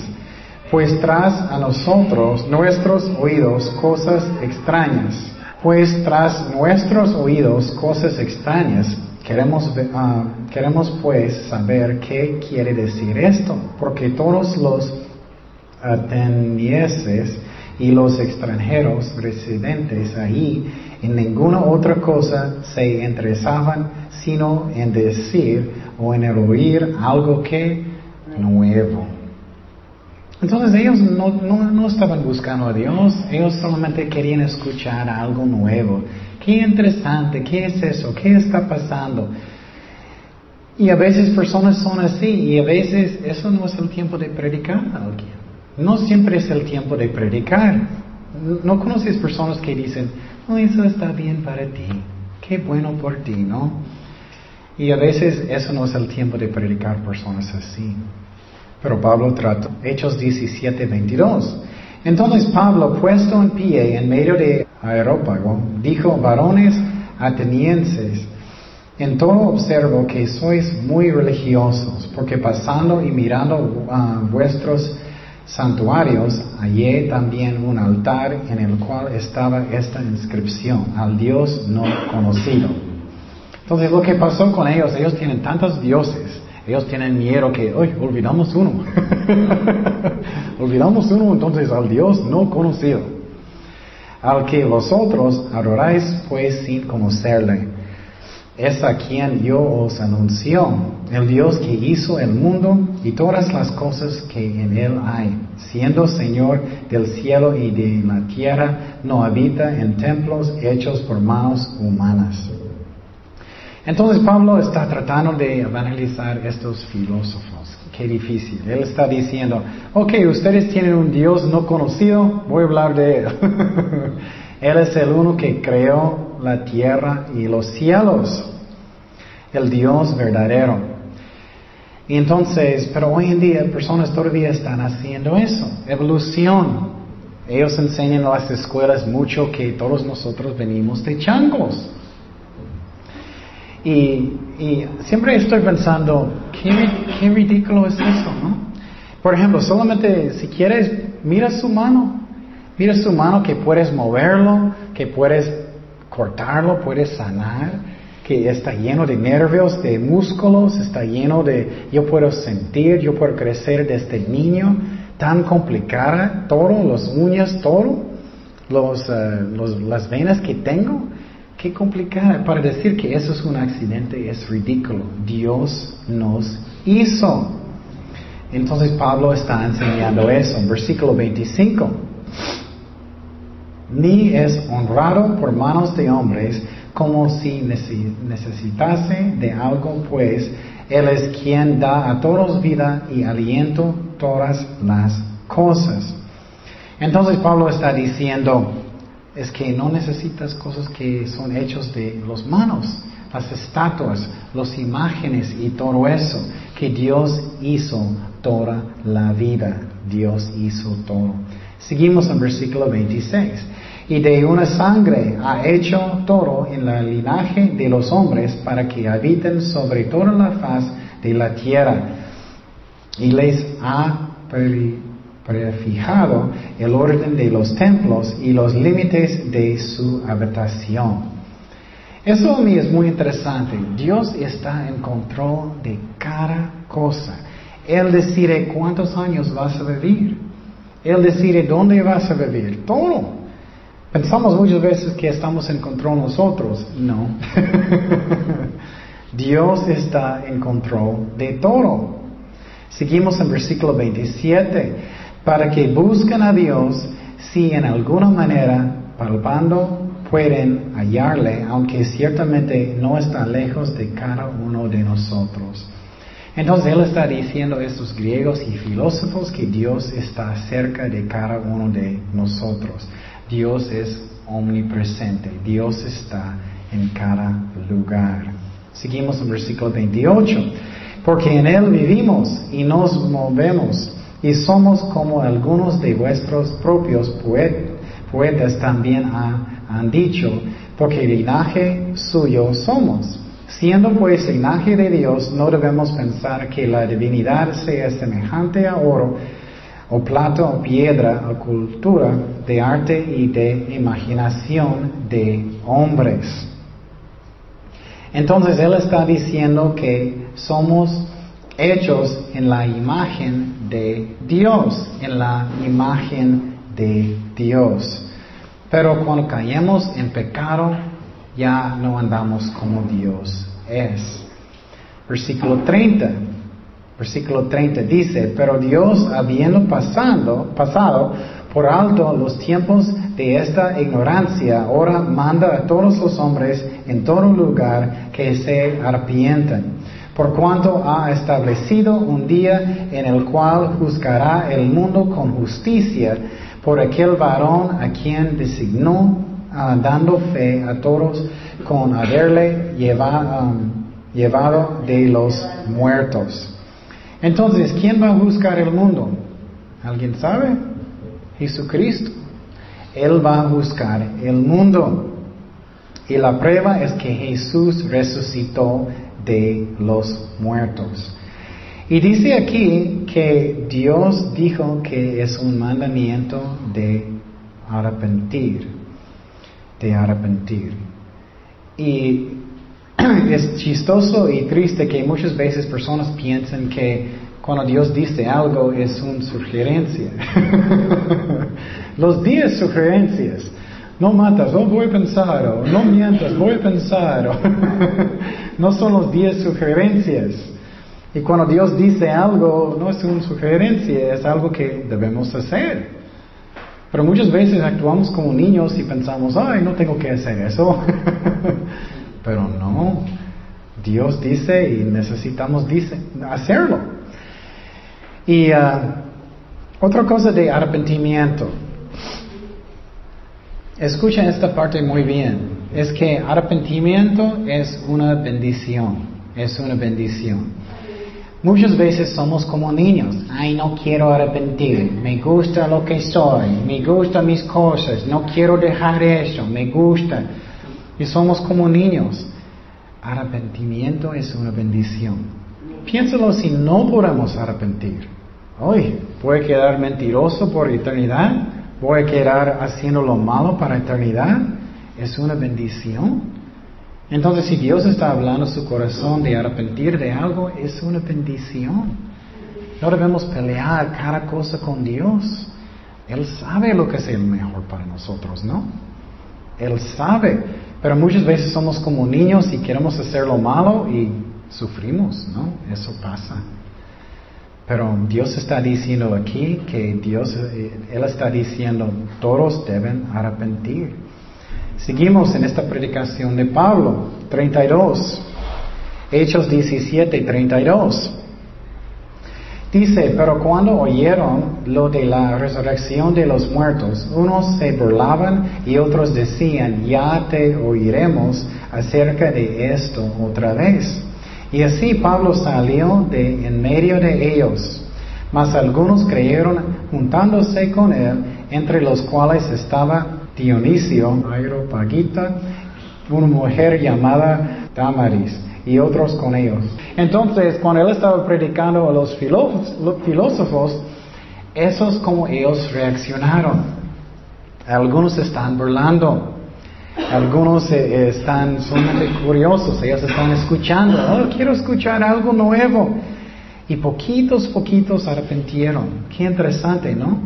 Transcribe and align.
Pues 0.71 1.01
tras 1.01 1.51
a 1.51 1.59
nosotros 1.59 2.47
nuestros 2.49 3.11
oídos 3.21 3.69
cosas 3.81 4.25
extrañas. 4.41 5.33
Pues 5.61 6.05
tras 6.05 6.55
nuestros 6.55 7.13
oídos 7.17 7.73
cosas 7.73 8.17
extrañas 8.21 8.97
Queremos, 9.29 9.71
ah, 9.93 10.25
queremos 10.51 10.99
pues 11.03 11.37
saber 11.51 12.01
qué 12.01 12.41
quiere 12.49 12.73
decir 12.73 13.19
esto, 13.19 13.55
porque 13.79 14.09
todos 14.09 14.57
los 14.57 14.91
atenienses 15.83 17.37
y 17.79 17.91
los 17.91 18.19
extranjeros 18.19 19.15
residentes 19.17 20.17
ahí 20.17 20.73
en 21.03 21.15
ninguna 21.15 21.63
otra 21.63 21.97
cosa 21.97 22.65
se 22.75 23.05
interesaban 23.05 24.09
sino 24.25 24.71
en 24.75 24.95
decir 24.95 25.73
o 25.99 26.15
en 26.15 26.25
oír 26.31 26.97
algo 26.99 27.43
que 27.43 27.85
nuevo. 28.39 29.09
Entonces 30.41 30.81
ellos 30.81 31.01
no, 31.01 31.29
no 31.29 31.87
estaban 31.87 32.25
buscando 32.25 32.65
a 32.69 32.73
Dios, 32.73 33.15
ellos 33.31 33.53
solamente 33.57 34.09
querían 34.09 34.41
escuchar 34.41 35.07
algo 35.11 35.45
nuevo. 35.45 36.03
Qué 36.49 36.55
interesante, 36.55 37.45
¿qué 37.45 37.67
es 37.67 37.83
eso? 37.83 38.15
¿Qué 38.15 38.35
está 38.35 38.67
pasando? 38.67 39.29
Y 40.79 40.89
a 40.89 40.97
veces 40.97 41.29
personas 41.37 41.77
son 41.77 42.01
así 42.01 42.27
y 42.27 42.59
a 42.59 42.63
veces 42.63 43.19
eso 43.23 43.51
no 43.51 43.67
es 43.67 43.79
el 43.79 43.91
tiempo 43.91 44.17
de 44.17 44.31
predicar 44.31 44.79
a 44.79 45.05
alguien. 45.05 45.29
No 45.77 45.99
siempre 45.99 46.39
es 46.39 46.51
el 46.51 46.65
tiempo 46.65 46.97
de 46.97 47.09
predicar. 47.11 47.79
No 48.65 48.81
conoces 48.81 49.19
personas 49.19 49.59
que 49.59 49.75
dicen, 49.75 50.11
oh, 50.49 50.57
eso 50.57 50.85
está 50.85 51.13
bien 51.13 51.43
para 51.43 51.67
ti, 51.67 51.85
qué 52.41 52.57
bueno 52.57 52.93
por 52.93 53.17
ti, 53.17 53.35
¿no? 53.35 53.83
Y 54.79 54.91
a 54.91 54.97
veces 54.97 55.45
eso 55.51 55.75
no 55.75 55.85
es 55.85 55.95
el 55.95 56.09
tiempo 56.09 56.39
de 56.39 56.49
predicar 56.49 57.05
personas 57.05 57.55
así. 57.55 57.95
Pero 58.83 58.99
Pablo 58.99 59.35
trata, 59.35 59.69
Hechos 59.85 60.19
17, 60.19 60.87
22. 60.87 61.59
Entonces 62.09 62.47
Pablo, 62.47 62.95
puesto 62.95 63.43
en 63.43 63.51
pie 63.51 63.99
en 63.99 64.09
medio 64.09 64.35
de 64.35 64.67
Aerópago, 64.81 65.61
dijo, 65.83 66.17
varones 66.17 66.75
atenienses, 67.19 68.27
en 68.99 69.19
todo 69.19 69.33
observo 69.33 70.07
que 70.07 70.27
sois 70.27 70.73
muy 70.85 71.11
religiosos, 71.11 72.09
porque 72.15 72.39
pasando 72.39 73.03
y 73.03 73.11
mirando 73.11 73.85
ah, 73.91 74.23
vuestros 74.23 74.91
santuarios, 75.45 76.41
hallé 76.59 77.09
también 77.11 77.63
un 77.63 77.79
altar 77.79 78.39
en 78.49 78.59
el 78.59 78.79
cual 78.79 79.13
estaba 79.13 79.65
esta 79.71 80.03
inscripción, 80.03 80.87
al 80.97 81.19
Dios 81.19 81.69
no 81.69 81.85
conocido. 82.11 82.71
Entonces 83.65 83.91
lo 83.91 84.01
que 84.01 84.15
pasó 84.15 84.51
con 84.51 84.67
ellos, 84.67 84.95
ellos 84.97 85.15
tienen 85.17 85.43
tantos 85.43 85.79
dioses, 85.83 86.41
ellos 86.69 86.87
tienen 86.87 87.19
miedo 87.19 87.51
que, 87.51 87.73
hoy 87.73 87.95
olvidamos 87.99 88.55
uno. 88.55 88.85
olvidamos 90.61 91.11
uno, 91.11 91.33
entonces 91.33 91.71
al 91.71 91.89
Dios 91.89 92.23
no 92.27 92.51
conocido. 92.51 93.01
Al 94.21 94.45
que 94.45 94.67
vosotros 94.67 95.47
adoráis 95.55 96.05
pues 96.29 96.67
sin 96.67 96.83
conocerle. 96.83 97.69
Es 98.59 98.85
a 98.85 98.99
quien 98.99 99.41
yo 99.43 99.63
os 99.63 99.99
anuncio, 99.99 100.69
el 101.11 101.27
Dios 101.27 101.57
que 101.57 101.73
hizo 101.73 102.19
el 102.19 102.35
mundo 102.35 102.79
y 103.03 103.13
todas 103.13 103.51
las 103.51 103.71
cosas 103.71 104.21
que 104.31 104.45
en 104.45 104.77
él 104.77 105.01
hay, 105.07 105.39
siendo 105.71 106.07
Señor 106.07 106.61
del 106.91 107.07
cielo 107.07 107.57
y 107.57 107.71
de 107.71 108.03
la 108.07 108.27
tierra, 108.27 108.99
no 109.05 109.25
habita 109.25 109.75
en 109.81 109.97
templos 109.97 110.53
hechos 110.61 111.01
por 111.01 111.19
manos 111.19 111.71
humanas. 111.81 112.58
Entonces 113.89 114.23
Pablo 114.23 114.59
está 114.59 114.87
tratando 114.87 115.33
de 115.33 115.63
evangelizar 115.63 116.47
estos 116.47 116.85
filósofos. 116.89 117.75
Qué 117.97 118.07
difícil. 118.07 118.61
Él 118.69 118.81
está 118.81 119.09
diciendo, 119.09 119.63
ok, 119.95 120.13
ustedes 120.29 120.69
tienen 120.69 120.93
un 120.93 121.11
Dios 121.11 121.45
no 121.45 121.65
conocido, 121.65 122.45
voy 122.47 122.65
a 122.65 122.67
hablar 122.67 122.95
de 122.95 123.21
Él. 123.21 123.27
él 124.61 124.77
es 124.77 124.95
el 124.95 125.09
uno 125.09 125.39
que 125.39 125.63
creó 125.63 126.37
la 126.43 126.67
tierra 126.67 127.29
y 127.35 127.49
los 127.49 127.65
cielos. 127.79 128.45
El 129.55 129.71
Dios 129.71 130.15
verdadero. 130.15 130.81
Y 132.09 132.17
entonces, 132.17 132.91
pero 132.93 133.09
hoy 133.09 133.33
en 133.33 133.41
día 133.41 133.65
personas 133.73 134.13
todavía 134.13 134.51
están 134.51 134.83
haciendo 134.83 135.35
eso. 135.35 135.67
Evolución. 135.87 136.91
Ellos 137.49 137.79
enseñan 137.79 138.21
en 138.21 138.25
las 138.25 138.51
escuelas 138.51 139.07
mucho 139.07 139.51
que 139.51 139.73
todos 139.73 140.05
nosotros 140.05 140.59
venimos 140.59 141.03
de 141.03 141.17
changos. 141.17 141.89
Y, 143.89 144.87
siempre 145.05 145.37
estoy 145.37 145.61
pensando, 145.61 146.31
¿qué, 146.53 147.29
ridículo 147.31 147.87
es 147.87 147.95
eso, 147.95 148.33
¿no? 148.43 148.69
Por 149.23 149.35
ejemplo, 149.35 149.63
solamente 149.63 150.33
si 150.35 150.49
quieres, 150.49 150.91
mira 151.25 151.51
su 151.51 151.69
mano, 151.69 152.21
mira 152.77 152.95
su 152.95 153.11
mano 153.13 153.43
que 153.43 153.57
puedes 153.57 153.93
moverlo, 153.93 154.75
que 154.95 155.07
puedes 155.07 155.51
cortarlo, 156.11 156.81
puedes 156.81 157.17
sanar, 157.17 157.71
que 158.25 158.51
está 158.51 158.73
lleno 158.73 159.07
de 159.07 159.17
nervios, 159.17 159.83
de 159.83 159.99
músculos, 159.99 160.77
está 160.77 161.05
lleno 161.05 161.43
de, 161.43 161.87
yo 161.91 162.05
puedo 162.05 162.31
sentir, 162.31 162.99
yo 162.99 163.15
puedo 163.15 163.35
crecer 163.37 163.87
desde 163.87 164.19
niño, 164.19 164.77
tan 165.17 165.45
complicada, 165.45 166.45
todo, 166.47 166.85
las 166.85 167.09
uñas, 167.09 167.59
todo, 167.63 168.05
los, 168.69 169.09
eh, 169.09 169.47
las 169.89 170.11
venas 170.11 170.41
que 170.43 170.57
tengo. 170.57 171.09
Qué 171.59 171.73
complicada. 171.73 172.43
Para 172.45 172.63
decir 172.63 172.97
que 172.97 173.15
eso 173.15 173.33
es 173.33 173.45
un 173.45 173.57
accidente 173.57 174.31
es 174.31 174.49
ridículo. 174.49 175.05
Dios 175.27 175.95
nos 176.09 176.59
hizo. 176.87 177.51
Entonces 178.53 178.93
Pablo 178.93 179.35
está 179.35 179.67
enseñando 179.67 180.31
eso. 180.31 180.59
Versículo 180.67 181.15
25. 181.15 181.91
Ni 183.91 184.35
es 184.35 184.67
honrado 184.71 185.37
por 185.37 185.53
manos 185.53 185.97
de 185.97 186.09
hombres 186.11 186.63
como 186.95 187.29
si 187.29 187.63
necesitase 187.63 189.35
de 189.39 189.53
algo, 189.53 190.05
pues 190.11 190.51
Él 190.89 191.09
es 191.09 191.37
quien 191.39 191.79
da 191.79 192.11
a 192.11 192.21
todos 192.21 192.61
vida 192.61 193.05
y 193.15 193.23
aliento 193.23 193.95
todas 194.19 194.67
las 194.85 195.23
cosas. 195.47 196.15
Entonces 196.99 197.37
Pablo 197.37 197.69
está 197.69 197.93
diciendo, 197.93 198.73
es 199.39 199.53
que 199.53 199.71
no 199.73 199.89
necesitas 199.89 200.53
cosas 200.55 200.89
que 200.89 201.29
son 201.29 201.57
hechos 201.57 201.95
de 201.95 202.21
los 202.27 202.45
manos, 202.45 202.87
las 203.33 203.53
estatuas, 203.53 204.29
las 204.53 204.77
imágenes 204.77 205.55
y 205.57 205.69
todo 205.71 206.09
eso, 206.09 206.45
que 206.77 206.91
Dios 206.91 207.41
hizo 207.61 208.05
toda 208.43 208.83
la 209.05 209.33
vida. 209.33 209.81
Dios 210.11 210.51
hizo 210.57 210.91
todo. 211.07 211.35
Seguimos 211.79 212.29
en 212.29 212.41
versículo 212.41 212.91
26. 212.91 213.53
Y 214.09 214.19
de 214.19 214.45
una 214.45 214.67
sangre 214.67 215.39
ha 215.41 215.65
hecho 215.65 216.23
todo 216.27 216.67
en 216.69 216.85
la 216.85 217.01
linaje 217.01 217.75
de 217.77 217.89
los 217.89 218.11
hombres 218.11 218.57
para 218.65 218.89
que 218.89 219.07
habiten 219.07 219.63
sobre 219.63 220.05
toda 220.05 220.33
la 220.33 220.51
faz 220.53 220.85
de 221.23 221.35
la 221.35 221.55
tierra. 221.55 222.09
Y 223.19 223.31
les 223.31 223.65
ha 223.81 224.31
prefijado 225.49 226.51
el 226.79 226.95
orden 226.95 227.35
de 227.35 227.51
los 227.51 227.75
templos 227.75 228.37
y 228.43 228.53
los 228.53 228.75
límites 228.75 229.51
de 229.51 229.79
su 229.79 230.23
habitación. 230.29 231.39
Eso 232.23 232.55
a 232.55 232.61
mí 232.61 232.75
es 232.75 232.93
muy 232.93 233.07
interesante. 233.09 233.79
Dios 233.97 234.35
está 234.35 234.87
en 234.87 234.97
control 234.99 235.83
de 235.83 235.99
cada 236.19 236.71
cosa. 236.87 237.39
Él 237.87 238.13
decide 238.13 238.69
cuántos 238.69 239.17
años 239.17 239.53
vas 239.55 239.81
a 239.81 239.85
vivir. 239.85 240.37
Él 241.03 241.23
decide 241.23 241.63
dónde 241.63 242.03
vas 242.03 242.31
a 242.31 242.35
vivir. 242.35 242.85
Todo. 242.85 243.39
Pensamos 244.13 244.55
muchas 244.55 244.83
veces 244.83 245.15
que 245.15 245.29
estamos 245.29 245.71
en 245.71 245.79
control 245.79 246.19
nosotros. 246.19 246.87
No. 246.99 247.29
Dios 249.33 249.89
está 249.89 250.45
en 250.47 250.61
control 250.61 251.29
de 251.39 251.55
todo. 251.55 252.19
Seguimos 252.91 253.41
en 253.41 253.51
versículo 253.51 253.95
27. 253.95 255.18
Para 255.49 255.71
que 255.71 255.89
busquen 255.89 256.43
a 256.43 256.53
Dios 256.53 257.09
si 257.39 257.71
en 257.71 257.87
alguna 257.87 258.29
manera, 258.29 259.15
palpando, 259.17 260.07
pueden 260.31 260.93
hallarle, 260.95 261.63
aunque 261.63 262.05
ciertamente 262.05 262.95
no 263.01 263.17
está 263.17 263.47
lejos 263.47 263.97
de 263.97 264.11
cada 264.11 264.47
uno 264.47 264.91
de 264.91 264.99
nosotros. 264.99 265.89
Entonces 266.55 266.93
Él 266.93 267.01
está 267.01 267.27
diciendo 267.27 267.77
a 267.77 267.83
estos 267.83 268.15
griegos 268.15 268.61
y 268.61 268.77
filósofos 268.77 269.51
que 269.51 269.65
Dios 269.65 270.13
está 270.13 270.55
cerca 270.69 271.09
de 271.09 271.27
cada 271.27 271.59
uno 271.59 271.89
de 271.89 272.21
nosotros. 272.35 273.09
Dios 273.49 273.91
es 273.91 274.23
omnipresente, 274.47 275.51
Dios 275.65 276.05
está 276.05 276.57
en 276.93 277.09
cada 277.09 277.59
lugar. 277.89 278.53
Seguimos 278.93 279.41
en 279.41 279.49
versículo 279.49 279.93
28. 279.93 280.59
Porque 281.25 281.59
en 281.59 281.67
Él 281.67 281.89
vivimos 281.89 282.67
y 282.71 282.85
nos 282.85 283.19
movemos 283.31 284.13
y 284.43 284.55
somos 284.55 285.03
como 285.05 285.41
algunos 285.43 286.01
de 286.01 286.15
vuestros 286.15 286.71
propios 286.83 287.29
poetas 288.31 288.79
también 288.79 289.31
han 289.89 290.11
dicho, 290.11 290.51
porque 290.97 291.27
linaje 291.27 292.13
suyo 292.15 292.73
somos. 292.75 293.39
Siendo 293.69 294.11
pues 294.11 294.49
linaje 294.49 294.97
de 294.97 295.11
Dios, 295.11 295.53
no 295.53 295.71
debemos 295.71 296.11
pensar 296.13 296.69
que 296.69 296.87
la 296.87 297.07
divinidad 297.07 297.73
sea 297.85 298.11
semejante 298.11 298.87
a 298.87 298.97
oro, 298.97 299.37
o 300.11 300.21
plata, 300.21 300.65
o 300.65 300.83
piedra, 300.83 301.45
o 301.51 301.59
cultura 301.59 302.33
de 302.67 302.81
arte 302.81 303.19
y 303.19 303.49
de 303.49 303.95
imaginación 303.95 305.29
de 305.29 305.65
hombres. 305.87 306.67
Entonces 308.33 308.79
Él 308.79 308.95
está 308.95 309.27
diciendo 309.27 309.95
que 309.95 310.47
somos 310.55 311.27
hechos 311.77 312.47
en 312.55 312.69
la 312.69 312.87
imagen 312.87 313.78
de 313.89 314.37
Dios, 314.47 315.11
en 315.21 315.39
la 315.39 315.67
imagen 315.85 316.77
de 316.95 317.37
Dios. 317.55 318.25
Pero 318.91 319.25
cuando 319.25 319.47
caemos 319.47 320.11
en 320.17 320.31
pecado, 320.31 320.97
ya 321.57 321.97
no 322.01 322.19
andamos 322.19 322.71
como 322.79 323.03
Dios 323.03 323.67
es. 323.89 324.45
Versículo 325.29 325.79
30. 325.79 326.31
Versículo 327.19 327.65
30 327.65 328.03
dice, 328.03 328.55
pero 328.57 328.79
Dios 328.79 329.27
habiendo 329.33 329.85
pasado, 329.87 331.33
por 331.73 331.87
alto 331.87 332.33
los 332.33 332.59
tiempos 332.61 333.13
de 333.37 333.57
esta 333.57 334.01
ignorancia, 334.01 334.83
ahora 334.83 335.19
manda 335.19 335.75
a 335.75 335.81
todos 335.81 336.17
los 336.19 336.39
hombres 336.39 336.85
en 337.09 337.25
todo 337.25 337.43
lugar 337.53 338.31
que 338.33 338.55
se 338.57 339.01
arrepientan 339.05 339.98
por 340.39 340.55
cuanto 340.55 341.03
ha 341.05 341.33
establecido 341.33 342.15
un 342.17 342.47
día 342.47 343.09
en 343.11 343.27
el 343.27 343.45
cual 343.47 343.97
juzgará 343.99 344.73
el 344.73 344.87
mundo 344.87 345.29
con 345.31 345.51
justicia 345.57 346.39
por 346.81 347.01
aquel 347.01 347.33
varón 347.33 348.01
a 348.01 348.13
quien 348.13 348.57
designó, 348.57 349.37
ah, 349.73 349.97
dando 350.01 350.39
fe 350.53 350.85
a 350.85 351.01
todos 351.01 351.45
con 351.83 352.15
haberle 352.15 352.95
um, 352.95 353.91
llevado 354.33 355.03
de 355.05 355.27
los 355.27 355.61
muertos. 355.89 356.73
Entonces, 357.43 357.93
¿quién 358.01 358.23
va 358.23 358.29
a 358.29 358.39
juzgar 358.39 358.79
el 358.79 358.93
mundo? 358.93 359.31
¿Alguien 360.05 360.37
sabe? 360.37 360.69
Jesucristo. 361.59 362.31
Él 363.13 363.45
va 363.45 363.63
a 363.63 363.69
juzgar 363.71 364.23
el 364.41 364.55
mundo. 364.55 365.35
Y 366.29 366.37
la 366.37 366.61
prueba 366.61 367.03
es 367.03 367.11
que 367.15 367.35
Jesús 367.35 368.09
resucitó 368.09 369.09
de 369.45 369.89
los 369.99 370.51
muertos. 370.59 371.35
Y 372.11 372.21
dice 372.21 372.55
aquí 372.55 373.25
que 373.33 373.87
Dios 373.89 374.55
dijo 374.55 375.03
que 375.03 375.43
es 375.43 375.59
un 375.59 375.79
mandamiento 375.79 376.79
de 376.95 377.27
arrepentir, 377.89 378.87
de 380.01 380.15
arrepentir. 380.15 380.93
Y 381.99 382.49
es 383.51 383.77
chistoso 383.77 384.49
y 384.49 384.63
triste 384.63 385.07
que 385.07 385.23
muchas 385.25 385.55
veces 385.57 385.85
personas 385.87 386.29
piensan 386.29 386.89
que 386.89 387.49
cuando 387.61 387.85
Dios 387.85 388.15
dice 388.15 388.47
algo 388.47 388.93
es 388.93 389.21
una 389.21 389.43
sugerencia. 389.43 390.31
Los 392.17 392.43
días 392.43 392.79
sugerencias. 392.79 393.71
No 394.19 394.33
matas, 394.33 394.73
no 394.73 394.85
voy 394.87 395.07
a 395.07 395.11
pensar, 395.11 395.65
o 395.67 395.87
no 395.87 396.03
mientas, 396.03 396.57
voy 396.57 396.75
a 396.75 396.81
pensar. 396.81 397.51
no 398.79 398.93
son 398.93 399.13
los 399.13 399.33
diez 399.33 399.63
sugerencias. 399.63 400.55
Y 401.35 401.41
cuando 401.41 401.67
Dios 401.67 401.97
dice 401.97 402.31
algo, 402.31 402.97
no 402.99 403.11
es 403.11 403.23
una 403.23 403.43
sugerencia, 403.43 404.35
es 404.35 404.45
algo 404.45 404.73
que 404.73 405.05
debemos 405.09 405.55
hacer. 405.55 406.17
Pero 407.11 407.25
muchas 407.25 407.51
veces 407.51 407.83
actuamos 407.83 408.31
como 408.31 408.53
niños 408.53 408.97
y 408.99 409.03
pensamos, 409.03 409.57
ay, 409.57 409.83
no 409.83 409.93
tengo 409.93 410.19
que 410.19 410.31
hacer 410.31 410.59
eso. 410.63 411.03
Pero 412.45 412.63
no, 412.63 413.25
Dios 414.03 414.41
dice 414.41 414.91
y 414.91 415.05
necesitamos 415.05 415.87
dice, 415.87 416.19
hacerlo. 416.49 416.99
Y 418.47 418.71
ah, 418.71 419.25
otra 420.01 420.23
cosa 420.25 420.53
de 420.53 420.71
arrepentimiento. 420.71 421.69
Escuchen 423.99 424.47
esta 424.47 424.75
parte 424.75 425.03
muy 425.03 425.23
bien. 425.25 425.78
Es 425.95 426.13
que 426.13 426.39
arrepentimiento 426.39 427.59
es 427.67 427.99
una 428.07 428.35
bendición. 428.35 429.39
Es 429.57 429.79
una 429.79 429.95
bendición. 429.95 430.67
Muchas 431.63 431.97
veces 431.97 432.31
somos 432.35 432.65
como 432.65 432.93
niños. 432.93 433.35
Ay, 433.51 433.75
no 433.75 433.97
quiero 434.01 434.33
arrepentir. 434.33 435.11
Me 435.11 435.39
gusta 435.39 435.89
lo 435.89 436.05
que 436.05 436.21
soy. 436.21 436.69
Me 436.87 437.03
gustan 437.03 437.47
mis 437.47 437.63
cosas. 437.65 438.27
No 438.27 438.43
quiero 438.43 438.77
dejar 438.77 439.23
eso. 439.23 439.67
Me 439.67 439.87
gusta. 439.87 440.43
Y 441.19 441.25
somos 441.25 441.61
como 441.63 441.89
niños. 441.89 442.47
Arrepentimiento 443.23 444.35
es 444.35 444.55
una 444.55 444.71
bendición. 444.71 445.59
Piénsalo 446.05 446.53
si 446.53 446.71
no 446.71 447.11
podemos 447.11 447.57
arrepentir. 447.57 448.29
Hoy, 448.81 449.19
¿puede 449.43 449.67
quedar 449.67 449.99
mentiroso 449.99 450.71
por 450.71 450.89
eternidad? 450.91 451.79
voy 452.01 452.23
a 452.23 452.27
quedar 452.27 452.79
haciendo 452.81 453.23
lo 453.23 453.37
malo 453.37 453.77
para 453.77 453.97
eternidad, 453.97 454.59
es 455.19 455.39
una 455.39 455.55
bendición. 455.55 456.43
Entonces, 457.31 457.67
si 457.67 457.77
Dios 457.77 458.07
está 458.07 458.31
hablando 458.31 458.67
su 458.67 458.85
corazón 458.87 459.43
de 459.43 459.57
arrepentir 459.57 460.19
de 460.19 460.33
algo, 460.33 460.71
es 460.71 461.03
una 461.03 461.19
bendición. 461.19 462.17
No 463.03 463.11
debemos 463.11 463.45
pelear 463.47 464.13
cada 464.13 464.47
cosa 464.47 464.79
con 464.79 465.05
Dios. 465.05 465.67
Él 466.29 466.47
sabe 466.47 466.95
lo 466.95 467.09
que 467.09 467.17
es 467.17 467.29
el 467.29 467.39
mejor 467.39 467.83
para 467.83 468.07
nosotros, 468.07 468.65
¿no? 468.65 468.85
Él 469.79 469.99
sabe. 470.17 470.63
Pero 471.01 471.15
muchas 471.17 471.45
veces 471.45 471.73
somos 471.73 471.99
como 472.01 472.27
niños 472.27 472.73
y 472.73 472.79
queremos 472.79 473.19
hacer 473.19 473.47
lo 473.47 473.59
malo 473.59 474.09
y 474.09 474.31
sufrimos, 474.71 475.47
¿no? 475.49 475.93
Eso 475.93 476.13
pasa. 476.21 476.57
Pero 477.87 478.19
Dios 478.29 478.57
está 478.57 478.83
diciendo 478.83 479.35
aquí 479.35 479.81
que 479.87 480.15
Dios, 480.15 480.55
eh, 480.55 481.01
Él 481.11 481.25
está 481.25 481.51
diciendo, 481.51 482.11
todos 482.41 482.85
deben 482.87 483.27
arrepentir. 483.33 484.15
Seguimos 484.99 485.55
en 485.55 485.65
esta 485.65 485.83
predicación 485.83 486.57
de 486.57 486.67
Pablo, 486.67 487.29
32. 487.51 488.43
Hechos 489.31 489.69
17, 489.71 490.41
32. 490.41 491.35
Dice, 492.93 493.35
pero 493.37 493.63
cuando 493.63 494.01
oyeron 494.01 494.79
lo 494.87 495.09
de 495.09 495.25
la 495.25 495.59
resurrección 495.59 496.35
de 496.35 496.47
los 496.47 496.71
muertos, 496.71 497.29
unos 497.35 497.79
se 497.79 497.93
burlaban 497.93 498.83
y 498.87 498.97
otros 498.97 499.35
decían, 499.35 500.05
ya 500.07 500.47
te 500.51 500.75
oiremos 500.75 501.67
acerca 501.93 502.51
de 502.51 502.93
esto 502.93 503.31
otra 503.41 503.75
vez. 503.75 504.23
Y 504.73 504.83
así 504.83 505.15
Pablo 505.15 505.55
salió 505.55 506.27
de 506.31 506.67
en 506.67 506.83
medio 506.83 507.21
de 507.21 507.55
ellos. 507.55 508.03
Mas 508.53 508.75
algunos 508.75 509.27
creyeron 509.27 509.85
juntándose 510.11 510.91
con 510.91 511.13
él, 511.13 511.45
entre 511.71 512.01
los 512.01 512.23
cuales 512.23 512.69
estaba 512.71 513.38
Dionisio, 513.59 514.45
Aeropagita, 514.51 515.57
una 516.31 516.47
mujer 516.47 517.01
llamada 517.01 517.89
Damaris 517.95 518.59
y 518.87 518.99
otros 518.99 519.35
con 519.35 519.55
ellos. 519.55 519.85
Entonces, 520.17 520.79
cuando 520.81 521.03
él 521.03 521.11
estaba 521.11 521.45
predicando 521.45 522.09
a 522.09 522.13
los 522.13 522.37
filósofos, 522.37 524.01
esos 524.75 525.17
como 525.19 525.47
ellos 525.49 525.93
reaccionaron. 525.93 526.99
Algunos 527.87 528.39
están 528.39 528.79
burlando, 528.79 529.55
algunos 530.31 530.91
eh, 530.93 531.29
están 531.31 531.83
solamente 531.83 532.29
curiosos, 532.45 533.03
ellos 533.03 533.23
están 533.23 533.51
escuchando, 533.53 534.19
oh, 534.19 534.55
quiero 534.55 534.73
escuchar 534.73 535.23
algo 535.23 535.53
nuevo. 535.53 536.17
Y 536.87 536.97
poquitos, 536.97 537.67
poquitos 537.69 538.27
arrepentieron. 538.27 539.27
Qué 539.37 539.45
interesante, 539.45 540.15
¿no? 540.15 540.39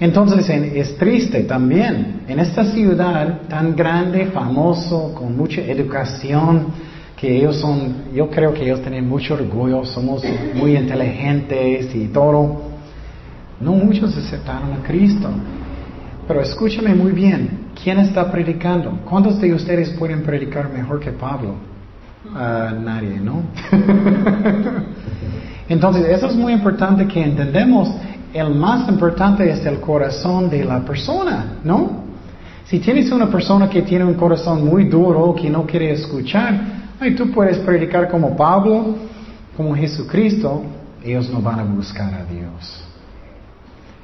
Entonces 0.00 0.48
es 0.48 0.96
triste 0.96 1.42
también. 1.42 2.22
En 2.26 2.40
esta 2.40 2.64
ciudad 2.64 3.42
tan 3.48 3.76
grande, 3.76 4.26
famoso, 4.26 5.14
con 5.14 5.36
mucha 5.36 5.60
educación, 5.60 6.68
que 7.16 7.36
ellos 7.36 7.56
son, 7.56 8.06
yo 8.14 8.30
creo 8.30 8.54
que 8.54 8.64
ellos 8.64 8.80
tienen 8.80 9.06
mucho 9.06 9.34
orgullo, 9.34 9.84
somos 9.84 10.22
muy 10.54 10.74
inteligentes 10.74 11.94
y 11.94 12.06
todo. 12.08 12.62
No 13.60 13.72
muchos 13.72 14.16
aceptaron 14.16 14.72
a 14.72 14.82
Cristo. 14.82 15.28
Pero 16.26 16.40
escúchame 16.40 16.94
muy 16.94 17.12
bien, 17.12 17.68
¿quién 17.82 17.98
está 17.98 18.30
predicando? 18.32 19.00
¿Cuántos 19.04 19.38
de 19.38 19.52
ustedes 19.52 19.90
pueden 19.90 20.22
predicar 20.22 20.72
mejor 20.72 20.98
que 20.98 21.10
Pablo? 21.10 21.69
Uh, 22.32 22.80
nadie, 22.80 23.18
¿no? 23.18 23.42
Entonces, 25.68 26.06
eso 26.08 26.26
es 26.28 26.36
muy 26.36 26.52
importante 26.52 27.06
que 27.08 27.22
entendemos. 27.22 27.90
El 28.32 28.54
más 28.54 28.88
importante 28.88 29.50
es 29.50 29.66
el 29.66 29.80
corazón 29.80 30.48
de 30.48 30.64
la 30.64 30.80
persona, 30.84 31.58
¿no? 31.64 32.04
Si 32.66 32.78
tienes 32.78 33.10
una 33.10 33.28
persona 33.28 33.68
que 33.68 33.82
tiene 33.82 34.04
un 34.04 34.14
corazón 34.14 34.64
muy 34.64 34.84
duro, 34.84 35.34
que 35.34 35.50
no 35.50 35.66
quiere 35.66 35.90
escuchar, 35.90 36.54
y 37.02 37.16
tú 37.16 37.32
puedes 37.32 37.58
predicar 37.58 38.08
como 38.08 38.36
Pablo, 38.36 38.94
como 39.56 39.74
Jesucristo, 39.74 40.62
ellos 41.02 41.28
no 41.30 41.40
van 41.40 41.58
a 41.58 41.64
buscar 41.64 42.14
a 42.14 42.24
Dios. 42.24 42.84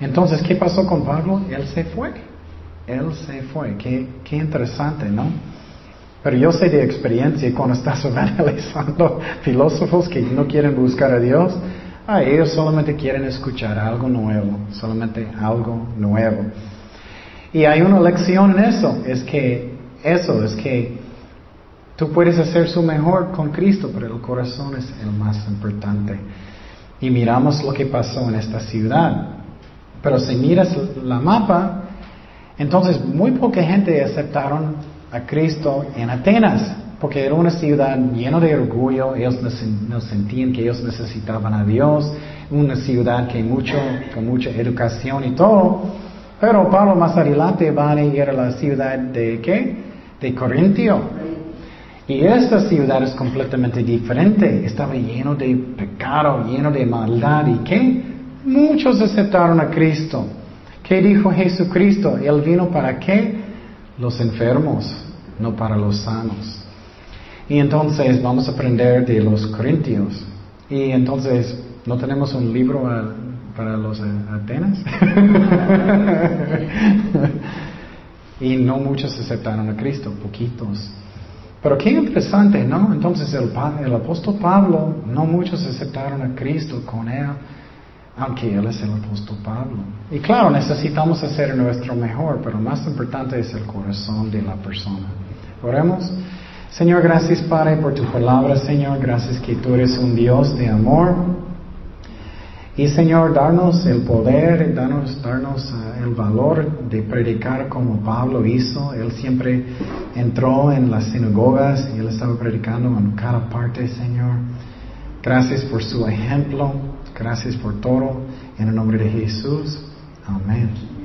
Entonces, 0.01 0.43
¿qué 0.43 0.57
pasó 0.57 0.85
con 0.85 1.05
Pablo? 1.05 1.43
Él 1.49 1.65
se 1.69 1.85
fue. 1.85 2.13
Él 2.89 3.13
se 3.25 3.43
fue. 3.43 3.77
Qué, 3.77 4.09
qué 4.25 4.37
interesante, 4.37 5.09
¿no? 5.09 5.27
Pero 6.27 6.39
yo 6.39 6.51
sé 6.51 6.69
de 6.69 6.83
experiencia 6.83 7.55
cuando 7.55 7.77
estás 7.77 8.05
analizando 8.05 9.21
filósofos 9.43 10.09
que 10.09 10.21
no 10.21 10.49
quieren 10.49 10.75
buscar 10.75 11.13
a 11.13 11.21
Dios, 11.21 11.57
ah, 12.05 12.21
ellos 12.21 12.51
solamente 12.51 12.97
quieren 12.97 13.25
escuchar 13.27 13.79
algo 13.79 14.09
nuevo, 14.09 14.59
solamente 14.73 15.25
algo 15.41 15.87
nuevo. 15.97 16.47
Y 17.53 17.65
hay 17.65 17.81
una 17.81 18.01
lección 18.01 18.59
en 18.59 18.65
eso, 18.65 19.05
es 19.07 19.23
que 19.23 19.73
eso, 20.03 20.43
es 20.43 20.57
que 20.57 20.99
Tú 21.95 22.11
puedes 22.11 22.37
hacer 22.41 22.69
su 22.69 22.83
mejor 22.83 23.31
con 23.31 23.51
Cristo, 23.51 23.89
pero 23.95 24.13
el 24.13 24.21
corazón 24.21 24.77
es 24.77 24.93
el 25.01 25.13
más 25.13 25.47
importante. 25.49 26.19
Y 27.01 27.09
miramos 27.09 27.63
lo 27.63 27.73
que 27.73 27.87
pasó 27.87 28.29
en 28.29 28.35
esta 28.35 28.59
ciudad. 28.59 29.29
Pero 30.03 30.19
si 30.19 30.35
miras 30.35 30.77
la 31.05 31.21
mapa, 31.21 31.85
entonces 32.59 33.03
muy 33.05 33.31
poca 33.31 33.63
gente 33.63 34.03
aceptaron 34.03 34.96
a 35.13 35.21
Cristo 35.21 35.87
en 35.97 36.11
Atenas, 36.11 36.75
porque 37.01 37.25
era 37.25 37.35
una 37.35 37.51
ciudad 37.51 37.97
llena 38.13 38.41
de 38.41 38.55
orgullo, 38.55 39.15
ellos 39.15 39.39
no 39.89 40.01
sentían 40.01 40.53
que 40.53 40.63
ellos 40.63 40.83
necesitaban 40.83 41.53
a 41.53 41.65
Dios, 41.65 42.13
una 42.51 42.77
ciudad 42.77 43.29
que 43.29 43.45
con 44.15 44.27
mucha 44.27 44.51
educación 44.51 45.25
y 45.25 45.31
todo. 45.33 45.83
Pero 46.41 46.71
Pablo 46.71 46.95
más 46.95 47.17
adelante 47.17 47.71
va 47.71 47.93
a 47.93 48.03
ir 48.03 48.23
a 48.23 48.33
la 48.33 48.53
ciudad 48.53 48.99
de 48.99 49.41
qué? 49.41 49.77
De 50.21 50.35
Corintio. 50.35 51.01
Y 52.09 52.25
esta 52.25 52.61
ciudad 52.69 53.03
es 53.03 53.15
completamente 53.15 53.83
diferente. 53.83 54.65
Estaba 54.65 54.95
lleno 54.95 55.35
de 55.35 55.57
pecado, 55.77 56.45
lleno 56.45 56.71
de 56.71 56.87
maldad. 56.87 57.47
¿Y 57.49 57.59
qué? 57.65 58.03
Muchos 58.45 59.01
aceptaron 59.01 59.61
a 59.61 59.71
Cristo. 59.71 60.25
¿Qué 60.83 61.03
dijo 61.03 61.31
Jesucristo? 61.33 62.17
Él 62.17 62.43
vino 62.43 62.69
para 62.69 62.99
qué? 62.99 63.46
Los 63.99 64.21
enfermos, 64.21 64.95
no 65.39 65.57
para 65.57 65.77
los 65.77 65.99
sanos. 65.99 66.63
Y 67.49 67.59
entonces 67.59 68.23
vamos 68.23 68.49
a 68.49 68.53
aprender 68.53 69.07
de 69.07 69.21
los 69.21 69.47
corintios. 69.47 70.25
Y 70.69 70.91
entonces, 70.91 71.57
¿no 71.87 71.97
tenemos 71.97 72.35
un 72.35 72.53
libro 72.53 72.83
para 73.57 73.77
los 73.77 74.01
Atenas? 74.01 74.79
y 78.41 78.57
no 78.57 78.79
muchos 78.79 79.19
aceptaron 79.19 79.69
a 79.71 79.77
Cristo, 79.77 80.13
poquitos. 80.23 80.91
Pero 81.63 81.79
qué 81.79 81.91
interesante, 81.91 82.65
¿no? 82.65 82.93
Entonces 82.93 83.33
el, 83.35 83.51
el 83.85 83.95
apóstol 83.95 84.37
Pablo, 84.41 84.97
no 85.07 85.25
muchos 85.25 85.65
aceptaron 85.65 86.23
a 86.23 86.35
Cristo 86.35 86.83
con 86.85 87.09
él, 87.09 87.29
aunque 88.19 88.55
él 88.55 88.67
es 88.67 88.81
el 88.83 88.93
apóstol 88.93 89.37
Pablo. 89.45 89.77
Y 90.11 90.19
claro, 90.21 90.51
necesitamos 90.51 91.23
hacer 91.23 91.57
nuestro 91.57 91.95
mejor, 91.95 92.41
pero 92.43 92.59
más 92.59 92.87
importante 92.87 93.39
es 93.39 93.53
el 93.55 93.65
corazón 93.65 94.31
de 94.31 94.43
la 94.43 94.55
persona. 94.55 95.07
Oremos. 95.63 96.11
Señor, 96.71 97.03
gracias 97.03 97.41
Padre 97.43 97.77
por 97.77 97.95
tu 97.95 98.05
palabra, 98.05 98.57
Señor. 98.57 98.99
Gracias 99.01 99.39
que 99.41 99.55
tú 99.57 99.75
eres 99.75 99.97
un 99.99 100.15
Dios 100.15 100.57
de 100.59 100.69
amor. 100.69 101.15
Y 102.77 102.89
Señor, 102.89 103.33
darnos 103.33 103.87
el 103.87 104.03
poder, 104.03 104.75
darnos, 104.75 105.23
darnos 105.23 105.73
uh, 105.73 106.05
el 106.05 106.15
valor 106.15 106.89
de 106.91 107.03
predicar 107.03 107.69
como 107.69 108.01
Pablo 108.01 108.45
hizo. 108.45 108.93
Él 108.93 109.13
siempre 109.13 109.65
entró 110.15 110.71
en 110.71 110.91
las 110.91 111.05
sinagogas 111.05 111.89
y 111.95 111.99
él 111.99 112.09
estaba 112.09 112.39
predicando 112.39 112.89
en 112.89 113.13
cada 113.13 113.49
parte, 113.49 113.89
Señor. 113.89 114.37
Gracias 115.23 115.65
por 115.65 115.83
su 115.83 116.07
ejemplo. 116.07 116.96
Gracias 117.19 117.57
por 117.57 117.81
todo. 117.81 118.23
En 118.59 118.69
el 118.69 118.75
nombre 118.75 118.99
de 118.99 119.11
Jesús. 119.11 119.79
Amén. 120.27 120.96